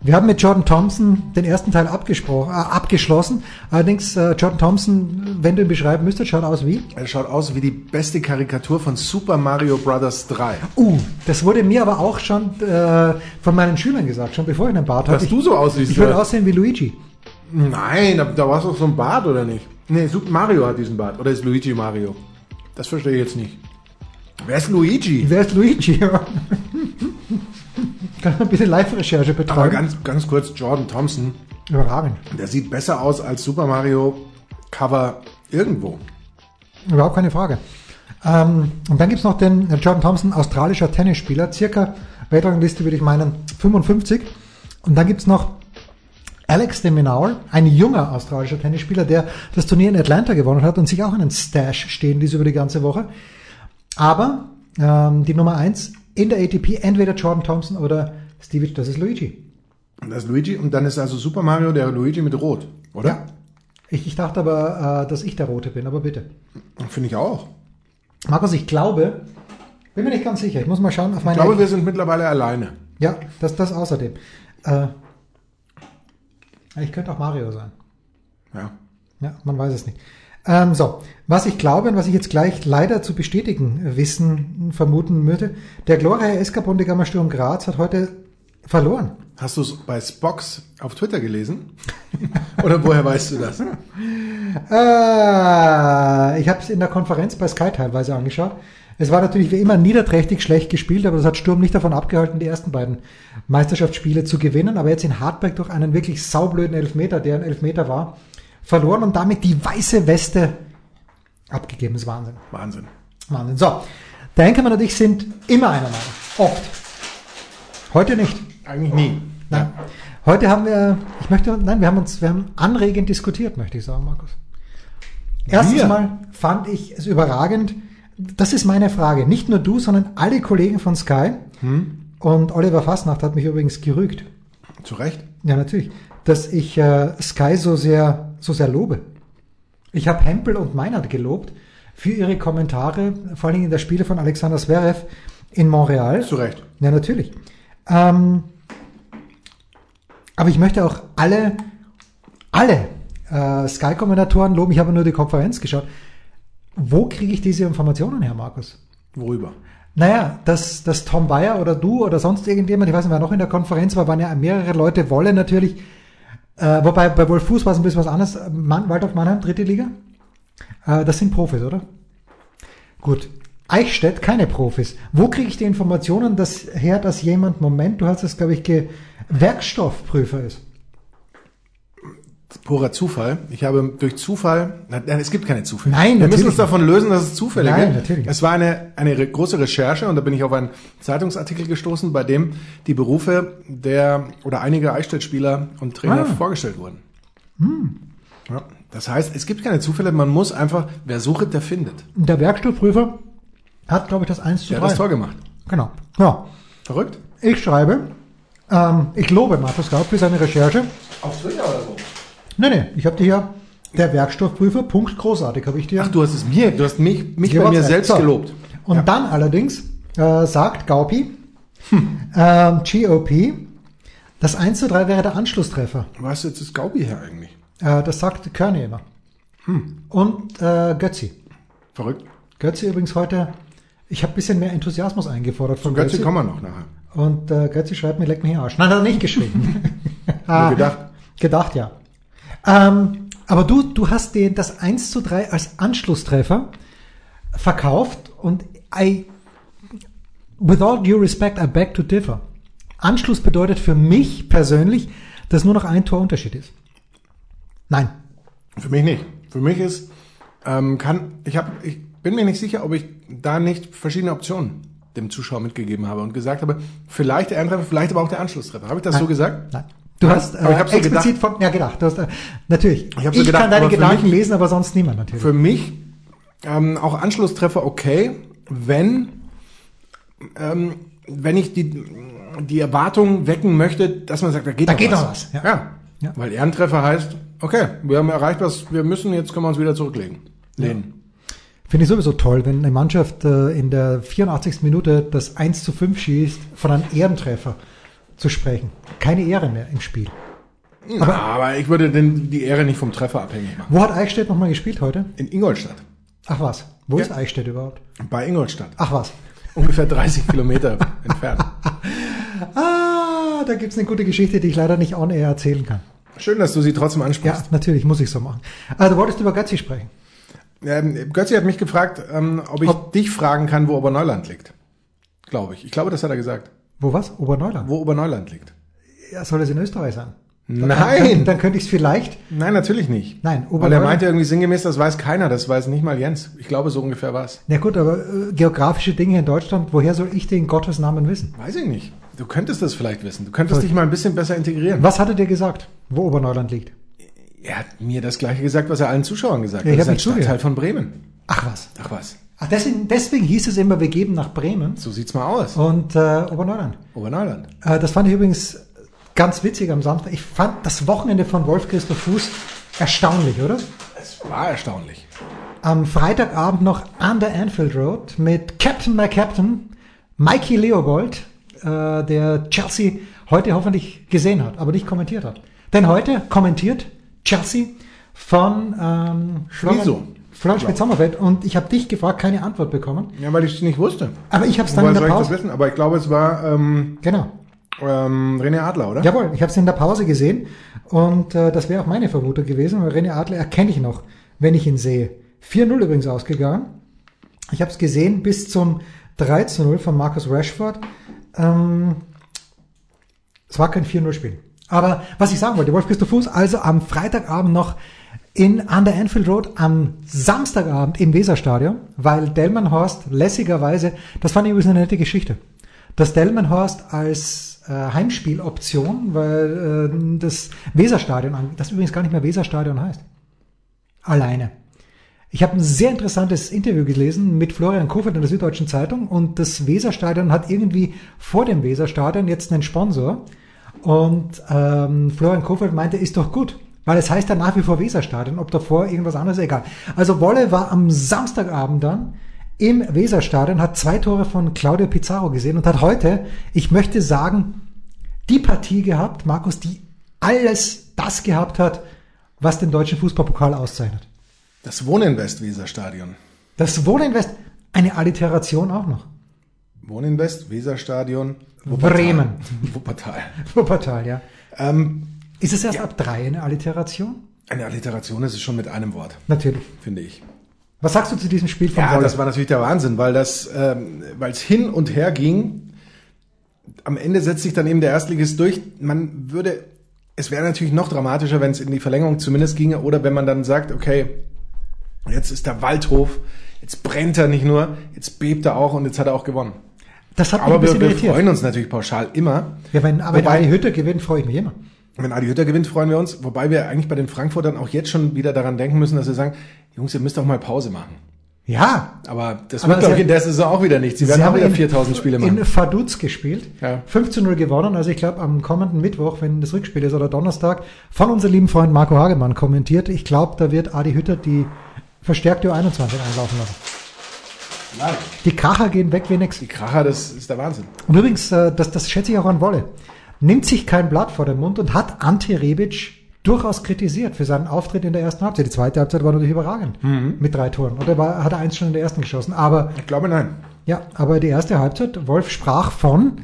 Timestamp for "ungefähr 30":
309.74-310.46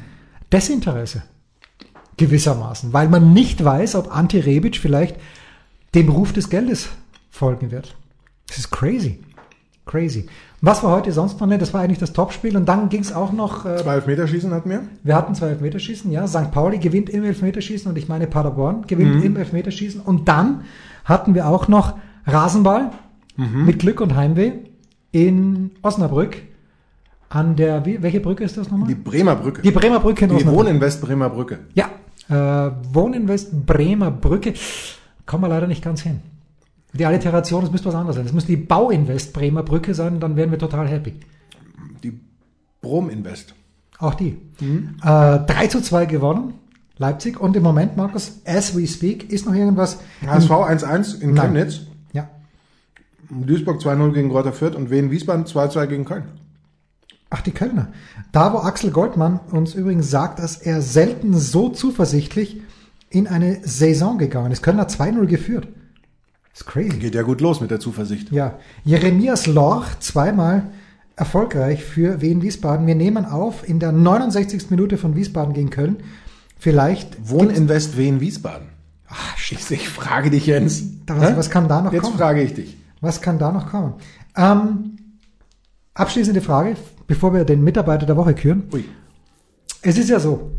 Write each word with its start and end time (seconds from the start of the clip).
Desinteresse. 0.51 1.23
Gewissermaßen. 2.17 2.93
Weil 2.93 3.07
man 3.09 3.33
nicht 3.33 3.63
weiß, 3.63 3.95
ob 3.95 4.15
Ante 4.15 4.45
Rebic 4.45 4.77
vielleicht 4.77 5.15
dem 5.95 6.09
Ruf 6.09 6.33
des 6.33 6.49
Geldes 6.49 6.89
folgen 7.31 7.71
wird. 7.71 7.95
Das 8.47 8.57
ist 8.57 8.71
crazy. 8.71 9.19
Crazy. 9.85 10.27
Was 10.61 10.81
war 10.81 10.91
heute 10.91 11.11
sonst 11.11 11.39
noch 11.41 11.47
nicht? 11.47 11.61
Das 11.61 11.73
war 11.73 11.81
eigentlich 11.81 11.99
das 11.99 12.13
Topspiel. 12.13 12.55
Und 12.55 12.67
dann 12.69 12.87
ging 12.89 13.01
es 13.01 13.11
auch 13.11 13.33
noch, 13.33 13.65
äh, 13.65 13.77
Zwei 13.77 13.95
Elfmeterschießen 13.95 14.51
hatten 14.53 14.69
wir. 14.69 14.81
wir 15.03 15.15
hatten 15.15 15.35
zwei 15.35 15.47
Elfmeterschießen, 15.47 16.09
ja. 16.11 16.25
St. 16.25 16.51
Pauli 16.51 16.77
gewinnt 16.77 17.09
im 17.09 17.23
Elfmeterschießen 17.25 17.89
und 17.91 17.97
ich 17.97 18.07
meine 18.07 18.27
Paderborn 18.27 18.87
gewinnt 18.87 19.23
im 19.25 19.35
Elfmeterschießen. 19.35 19.99
Und 20.01 20.27
dann 20.29 20.61
hatten 21.03 21.35
wir 21.35 21.47
auch 21.47 21.67
noch 21.67 21.95
Rasenball 22.25 22.91
mit 23.35 23.79
Glück 23.79 23.99
und 23.99 24.15
Heimweh 24.15 24.51
in 25.11 25.71
Osnabrück. 25.81 26.37
An 27.29 27.55
der, 27.55 27.83
wie, 27.85 28.01
welche 28.03 28.19
Brücke 28.19 28.43
ist 28.43 28.55
das 28.57 28.69
nochmal? 28.69 28.87
Die 28.87 28.93
Bremer 28.95 29.35
Brücke. 29.35 29.63
Die 29.63 29.71
Bremer 29.71 29.99
Brücke 29.99 30.25
in 30.25 30.29
Die 30.29 30.35
Osnabrück. 30.37 30.59
wohnen 30.59 30.75
in 30.75 30.81
West-Bremer 30.81 31.29
Brücke. 31.31 31.59
Ja, 31.73 31.89
äh, 32.29 32.71
Wohninvest 32.93 33.65
Bremer 33.65 34.11
Brücke. 34.11 34.53
Kommen 35.25 35.43
wir 35.43 35.49
leider 35.49 35.65
nicht 35.67 35.83
ganz 35.83 36.01
hin. 36.01 36.21
Die 36.93 37.05
Alliteration, 37.05 37.61
das 37.61 37.71
müsste 37.71 37.89
was 37.89 37.95
anderes 37.95 38.15
sein. 38.15 38.25
Das 38.25 38.33
müsste 38.33 38.51
die 38.51 38.57
Bauinvest 38.57 39.33
Bremer 39.33 39.63
Brücke 39.63 39.93
sein, 39.93 40.19
dann 40.19 40.35
wären 40.35 40.51
wir 40.51 40.59
total 40.59 40.87
happy. 40.87 41.15
Die 42.03 42.19
Brom 42.81 43.09
Invest. 43.09 43.55
Auch 43.97 44.13
die. 44.13 44.37
Äh, 45.01 45.39
3 45.45 45.67
zu 45.67 45.81
2 45.81 46.05
gewonnen, 46.05 46.53
Leipzig. 46.97 47.39
Und 47.39 47.55
im 47.55 47.63
Moment, 47.63 47.97
Markus, 47.97 48.41
as 48.45 48.77
we 48.77 48.87
speak, 48.87 49.31
ist 49.31 49.45
noch 49.45 49.53
irgendwas. 49.53 49.99
HSV 50.25 50.51
1-1 50.51 51.21
in. 51.21 51.35
Chemnitz. 51.35 51.81
Ja. 52.11 52.29
Duisburg 53.29 53.81
2-0 53.81 54.11
gegen 54.13 54.29
Greuther 54.29 54.53
Fürth 54.53 54.75
und 54.75 54.91
Wien 54.91 55.09
Wiesbaden 55.09 55.45
2-2 55.45 55.87
gegen 55.87 56.05
Köln. 56.05 56.25
Ach, 57.29 57.41
die 57.41 57.51
Kölner. 57.51 57.87
Da, 58.31 58.53
wo 58.53 58.57
Axel 58.57 58.91
Goldmann 58.91 59.39
uns 59.51 59.73
übrigens 59.73 60.11
sagt, 60.11 60.37
dass 60.37 60.57
er 60.57 60.83
selten 60.83 61.33
so 61.33 61.69
zuversichtlich 61.69 62.61
in 63.09 63.27
eine 63.27 63.59
Saison 63.63 64.19
gegangen 64.19 64.51
ist. 64.51 64.61
Kölner 64.61 64.87
2-0 64.87 65.25
geführt. 65.25 65.67
Ist 66.53 66.65
crazy. 66.65 66.97
Geht 66.99 67.15
ja 67.15 67.21
gut 67.23 67.41
los 67.41 67.61
mit 67.61 67.71
der 67.71 67.79
Zuversicht. 67.79 68.31
Ja, 68.31 68.57
Jeremias 68.83 69.47
Lorch 69.47 69.99
zweimal 69.99 70.63
erfolgreich 71.15 71.83
für 71.83 72.21
Wien 72.21 72.41
Wiesbaden. 72.41 72.87
Wir 72.87 72.95
nehmen 72.95 73.25
auf 73.25 73.67
in 73.67 73.79
der 73.79 73.91
69. 73.91 74.69
Minute 74.69 74.97
von 74.97 75.15
Wiesbaden 75.15 75.53
gegen 75.53 75.69
Köln. 75.69 75.97
Vielleicht 76.59 77.29
Wohninvest 77.29 77.97
Wien 77.97 78.19
Wiesbaden. 78.19 78.67
Ach, 79.09 79.35
Ich, 79.51 79.69
ich 79.71 79.89
frage 79.89 80.29
dich, 80.31 80.45
Jens. 80.47 80.83
Was- 81.07 81.35
was 81.37 81.49
kann 81.49 81.67
da 81.67 81.81
noch 81.81 81.91
Jetzt 81.93 82.03
kommen? 82.03 82.17
frage 82.17 82.41
ich 82.41 82.53
dich. 82.53 82.77
Was 83.01 83.21
kann 83.21 83.37
da 83.37 83.51
noch 83.51 83.69
kommen? 83.69 83.93
Ähm, 84.35 84.97
abschließende 85.93 86.41
Frage, 86.41 86.75
bevor 87.05 87.33
wir 87.33 87.43
den 87.45 87.63
Mitarbeiter 87.63 88.05
der 88.05 88.15
Woche 88.17 88.33
küren. 88.33 88.63
Ui. 88.73 88.85
Es 89.81 89.97
ist 89.97 90.09
ja 90.09 90.19
so. 90.19 90.51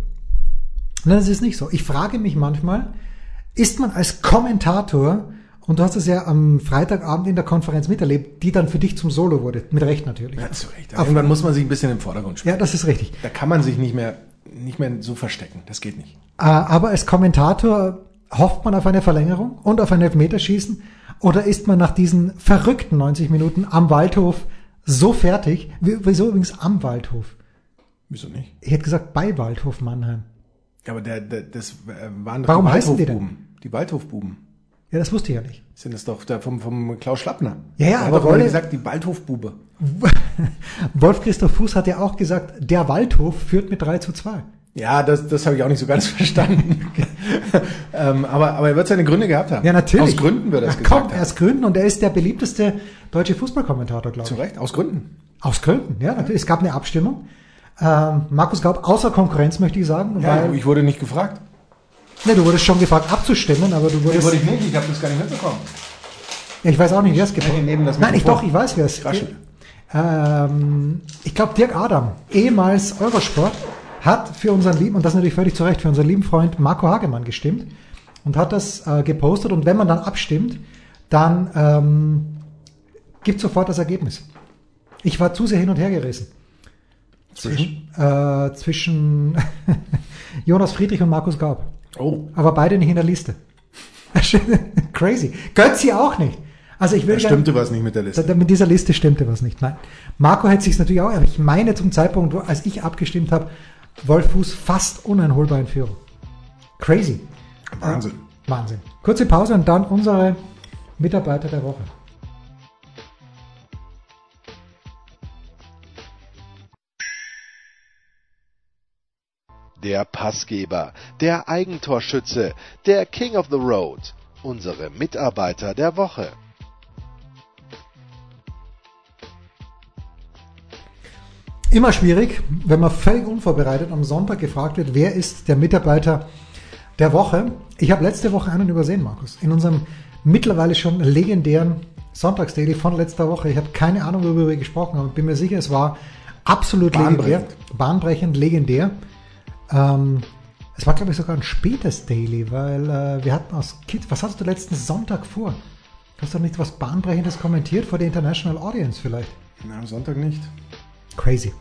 Nein, 1.05 1.19
es 1.19 1.29
ist 1.29 1.41
nicht 1.43 1.57
so. 1.57 1.69
Ich 1.73 1.83
frage 1.83 2.19
mich 2.19 2.37
manchmal, 2.37 2.93
ist 3.55 3.81
man 3.81 3.91
als 3.93 4.23
Kommentator, 4.23 5.33
und 5.67 5.79
du 5.79 5.83
hast 5.83 5.97
es 5.97 6.07
ja 6.07 6.27
am 6.27 6.61
Freitagabend 6.61 7.27
in 7.27 7.35
der 7.37 7.45
Konferenz 7.45 7.89
miterlebt, 7.89 8.43
die 8.43 8.53
dann 8.53 8.69
für 8.69 8.79
dich 8.79 8.97
zum 8.99 9.11
Solo 9.11 9.43
wurde, 9.43 9.65
mit 9.71 9.83
Recht 9.83 10.07
natürlich. 10.07 10.39
Ja, 10.41 10.51
zu 10.53 10.69
Recht. 10.69 10.93
Irgendwann 10.93 11.27
muss 11.27 11.43
man 11.43 11.55
sich 11.55 11.65
ein 11.65 11.69
bisschen 11.69 11.91
im 11.91 12.01
Vordergrund 12.01 12.39
spielen. 12.39 12.55
Ja, 12.55 12.59
das 12.59 12.75
ist 12.75 12.87
richtig. 12.87 13.13
Da 13.23 13.29
kann 13.29 13.49
man 13.49 13.63
sich 13.63 13.79
nicht 13.79 13.95
mehr, 13.95 14.17
nicht 14.53 14.79
mehr 14.79 14.91
so 15.01 15.15
verstecken. 15.15 15.63
Das 15.67 15.81
geht 15.81 15.97
nicht. 15.97 16.17
Äh, 16.39 16.45
aber 16.45 16.89
als 16.89 17.07
Kommentator 17.07 18.01
hofft 18.33 18.65
man 18.65 18.75
auf 18.75 18.87
eine 18.87 19.01
Verlängerung 19.03 19.59
und 19.63 19.81
auf 19.81 19.93
ein 19.93 20.03
Elfmeterschießen 20.03 20.83
oder 21.21 21.45
ist 21.45 21.67
man 21.69 21.79
nach 21.79 21.93
diesen 21.93 22.35
verrückten 22.39 22.97
90 22.99 23.31
Minuten 23.31 23.67
am 23.71 23.89
Waldhof 23.91 24.47
so 24.85 25.13
fertig? 25.13 25.71
Wie- 25.81 25.99
Wieso 26.03 26.29
übrigens 26.29 26.59
am 26.59 26.83
Waldhof? 26.83 27.37
Wieso 28.11 28.29
nicht? 28.29 28.55
Ich 28.61 28.71
hätte 28.73 28.83
gesagt 28.85 29.13
bei 29.15 29.39
Waldhof 29.39 29.81
Mannheim. 29.81 30.25
Ja, 30.87 30.93
aber 30.93 31.01
der, 31.01 31.21
der, 31.23 31.43
das 31.43 31.71
äh, 31.87 32.11
waren 32.25 32.43
doch 32.43 32.49
Warum 32.49 32.67
die? 32.67 32.73
Waldhofbuben. 32.73 33.39
Die 33.63 33.73
Waldhofbuben. 33.73 34.37
Ja, 34.95 35.01
das 35.01 35.13
wusste 35.13 35.33
ich 35.33 35.37
ja 35.37 35.43
nicht. 35.43 35.63
Sind 35.75 35.93
es 35.93 36.05
doch 36.05 36.25
der 36.25 36.41
vom, 36.41 36.61
vom 36.61 36.99
Klaus 37.01 37.19
Schlappner. 37.19 37.57
Ja, 37.79 37.87
ja, 37.89 38.01
aber 38.03 38.23
Wolle- 38.23 38.45
gesagt, 38.45 38.73
die 38.73 38.85
Waldhofbube. 38.85 39.53
Wolf 40.95 41.21
Christoph 41.23 41.53
Fuß 41.53 41.75
hat 41.77 41.87
ja 41.87 41.99
auch 41.99 42.17
gesagt, 42.17 42.55
der 42.71 42.89
Waldhof 42.89 43.35
führt 43.43 43.71
mit 43.71 43.83
3 43.83 43.99
zu 43.99 44.13
2. 44.13 44.31
Ja, 44.77 45.03
das, 45.03 45.27
das 45.29 45.47
habe 45.47 45.57
ich 45.57 45.63
auch 45.63 45.69
nicht 45.69 45.79
so 45.81 45.87
ganz 45.87 46.07
verstanden. 46.19 46.91
ähm, 47.93 48.25
aber, 48.25 48.53
aber 48.55 48.69
er 48.69 48.77
wird 48.77 48.89
seine 48.89 49.05
Gründe 49.05 49.29
gehabt 49.29 49.51
haben. 49.51 49.67
Ja, 49.67 49.73
natürlich. 49.73 50.15
Aus 50.15 50.17
Gründen 50.17 50.53
wird 50.53 50.63
er 50.65 50.71
es 50.71 50.79
gesagt 50.79 51.03
komm, 51.03 51.13
haben. 51.13 51.21
aus 51.21 51.35
Gründen 51.37 51.65
und 51.65 51.77
er 51.77 51.85
ist 51.85 52.01
der 52.03 52.11
beliebteste 52.11 52.75
deutsche 53.11 53.35
Fußballkommentator, 53.35 54.13
glaube 54.13 54.29
Zu 54.29 54.35
ich. 54.35 54.41
Recht, 54.41 54.59
aus 54.59 54.73
Gründen. 54.73 55.17
Aus 55.41 55.61
Gründen, 55.61 55.97
ja, 56.01 56.15
natürlich. 56.15 56.43
Es 56.43 56.47
gab 56.47 56.61
eine 56.61 56.73
Abstimmung. 56.73 57.27
Ähm, 57.81 58.23
Markus 58.31 58.63
Gaub, 58.63 58.89
außer 58.89 59.11
Konkurrenz 59.11 59.59
möchte 59.59 59.79
ich 59.81 59.87
sagen, 59.87 60.21
Ja, 60.21 60.45
weil 60.45 60.55
ich 60.55 60.65
wurde 60.67 60.83
nicht 60.85 61.01
gefragt. 61.01 61.41
Ne, 62.25 62.35
du 62.35 62.45
wurdest 62.45 62.65
schon 62.65 62.79
gefragt 62.79 63.11
abzustimmen, 63.13 63.73
aber 63.73 63.89
du 63.89 64.03
wurdest 64.03 64.33
ich 64.33 64.45
nicht, 64.45 64.69
ich 64.69 64.77
habe 64.77 64.87
das 64.89 65.01
gar 65.01 65.09
nicht 65.09 65.21
mitbekommen. 65.21 65.59
Ja, 66.63 66.71
ich 66.71 66.79
weiß 66.79 66.93
auch 66.95 67.03
nicht, 67.03 67.17
wer 67.17 67.25
es. 67.25 67.37
Nee, 67.37 67.63
neben 67.63 67.85
das 67.85 67.99
Nein, 67.99 68.15
ich 68.15 68.25
doch, 68.25 68.43
ich 68.43 68.53
weiß, 68.53 68.77
wer 68.77 68.87
es 68.87 69.01
ähm, 69.93 71.03
Ich 71.25 71.35
glaube, 71.35 71.55
Dirk 71.55 71.77
Adam, 71.77 72.13
ehemals 72.31 73.01
Eurosport, 73.01 73.53
hat 74.01 74.37
für 74.37 74.53
unseren 74.53 74.79
lieben, 74.79 74.97
und 74.97 75.05
das 75.05 75.15
natürlich 75.15 75.35
völlig 75.35 75.55
zu 75.55 75.65
Recht, 75.65 75.81
für 75.81 75.89
unseren 75.89 76.07
lieben 76.07 76.23
Freund 76.23 76.59
Marco 76.59 76.89
Hagemann 76.89 77.25
gestimmt 77.25 77.67
und 78.25 78.37
hat 78.37 78.53
das 78.53 78.87
äh, 78.87 79.03
gepostet. 79.03 79.53
Und 79.53 79.67
wenn 79.67 79.77
man 79.77 79.89
dann 79.89 79.99
abstimmt, 79.99 80.59
dann 81.11 81.51
ähm, 81.55 82.37
gibt 83.23 83.41
sofort 83.41 83.69
das 83.69 83.79
Ergebnis. 83.79 84.23
Ich 85.03 85.21
war 85.21 85.35
zu 85.35 85.47
sehr 85.47 85.59
hin 85.59 85.71
und 85.71 85.77
her 85.77 85.91
gerissen. 85.91 86.29
Zwischen? 87.35 87.89
Äh, 87.97 88.53
zwischen 88.55 89.37
Jonas 90.45 90.73
Friedrich 90.73 91.03
und 91.03 91.09
Markus 91.09 91.39
Gaub. 91.39 91.74
Oh, 91.99 92.29
Aber 92.35 92.53
beide 92.53 92.79
nicht 92.79 92.89
in 92.89 92.95
der 92.97 93.05
Liste. 93.05 93.35
Crazy. 94.93 95.33
Götzi 95.55 95.93
auch 95.93 96.19
nicht. 96.19 96.39
Also 96.79 96.97
ich 96.97 97.07
will 97.07 97.15
da 97.17 97.21
gern- 97.21 97.31
stimmte 97.31 97.55
was 97.55 97.71
nicht 97.71 97.83
mit 97.83 97.95
der 97.95 98.03
Liste. 98.03 98.23
da, 98.25 98.35
mit 98.35 98.51
dieser 98.51 98.67
Liste 98.67 98.93
stimmte 98.95 99.27
was 99.29 99.43
nicht. 99.43 99.63
Nein. 99.63 99.77
Marco 100.19 100.49
hätte 100.49 100.65
sich 100.65 100.79
natürlich 100.79 101.01
auch, 101.03 101.11
aber 101.13 101.23
ich 101.25 101.39
meine 101.39 101.75
zum 101.75 101.93
Zeitpunkt, 101.93 102.35
wo, 102.35 102.39
als 102.39 102.67
ich 102.67 102.83
abgestimmt 102.83 103.33
habe, 103.33 103.49
Wolf 104.05 104.33
Fuß 104.33 104.53
fast 104.53 105.05
uneinholbar 105.05 105.61
in 105.61 105.67
Führung. 105.67 105.97
Crazy. 106.79 107.21
Wahnsinn. 107.81 108.13
Wahnsinn. 108.49 108.79
Kurze 109.03 109.25
Pause 109.27 109.55
und 109.55 109.67
dann 109.69 109.85
unsere 109.85 110.37
Mitarbeiter 110.99 111.49
der 111.49 111.63
Woche. 111.63 111.81
Der 119.85 120.07
Passgeber, 120.07 120.95
der 121.21 121.47
Eigentorschütze, 121.47 122.55
der 122.87 123.05
King 123.05 123.37
of 123.37 123.49
the 123.51 123.57
Road, 123.57 124.15
unsere 124.43 124.89
Mitarbeiter 124.89 125.75
der 125.75 125.99
Woche. 125.99 126.29
Immer 131.71 131.93
schwierig, 131.93 132.43
wenn 132.65 132.81
man 132.81 132.91
völlig 132.91 133.27
unvorbereitet 133.27 133.93
am 133.93 134.05
Sonntag 134.05 134.39
gefragt 134.39 134.79
wird, 134.79 134.95
wer 134.95 135.13
ist 135.13 135.49
der 135.49 135.57
Mitarbeiter 135.57 136.31
der 136.99 137.13
Woche. 137.13 137.53
Ich 137.77 137.91
habe 137.91 138.05
letzte 138.05 138.33
Woche 138.33 138.51
einen 138.51 138.71
übersehen, 138.71 139.03
Markus. 139.03 139.37
In 139.43 139.53
unserem 139.53 139.83
mittlerweile 140.25 140.75
schon 140.75 141.01
legendären 141.01 141.83
Sonntagsdaily 142.15 142.75
von 142.75 142.97
letzter 142.97 143.29
Woche. 143.29 143.51
Ich 143.51 143.59
habe 143.59 143.69
keine 143.75 144.03
Ahnung, 144.05 144.25
worüber 144.25 144.49
wir 144.49 144.57
gesprochen 144.57 144.99
haben. 144.99 145.11
Bin 145.11 145.27
mir 145.27 145.37
sicher, 145.37 145.59
es 145.59 145.69
war 145.69 145.99
absolut 146.45 146.97
legendär. 146.97 147.41
Bahnbrechend. 147.41 147.77
Bahnbrechend, 147.77 148.37
legendär. 148.39 148.91
Ähm, 149.71 150.23
es 150.77 150.87
war, 150.87 150.95
glaube 150.95 151.13
ich, 151.13 151.17
sogar 151.17 151.37
ein 151.37 151.43
spätes 151.43 152.07
Daily, 152.07 152.51
weil 152.51 152.85
äh, 152.91 153.25
wir 153.25 153.33
hatten 153.33 153.55
aus 153.55 153.79
Kids, 153.87 154.07
was 154.11 154.23
hattest 154.23 154.41
du 154.41 154.45
letzten 154.45 154.75
Sonntag 154.75 155.25
vor? 155.25 155.55
Hast 156.21 156.35
du 156.35 156.39
nicht 156.39 156.59
was 156.59 156.73
Bahnbrechendes 156.73 157.39
kommentiert 157.39 157.85
vor 157.87 157.99
der 157.99 158.09
International 158.09 158.59
Audience 158.61 159.01
vielleicht? 159.01 159.29
Na, 159.69 159.79
am 159.79 159.87
Sonntag 159.87 160.17
nicht. 160.17 160.41
Crazy. 161.17 161.53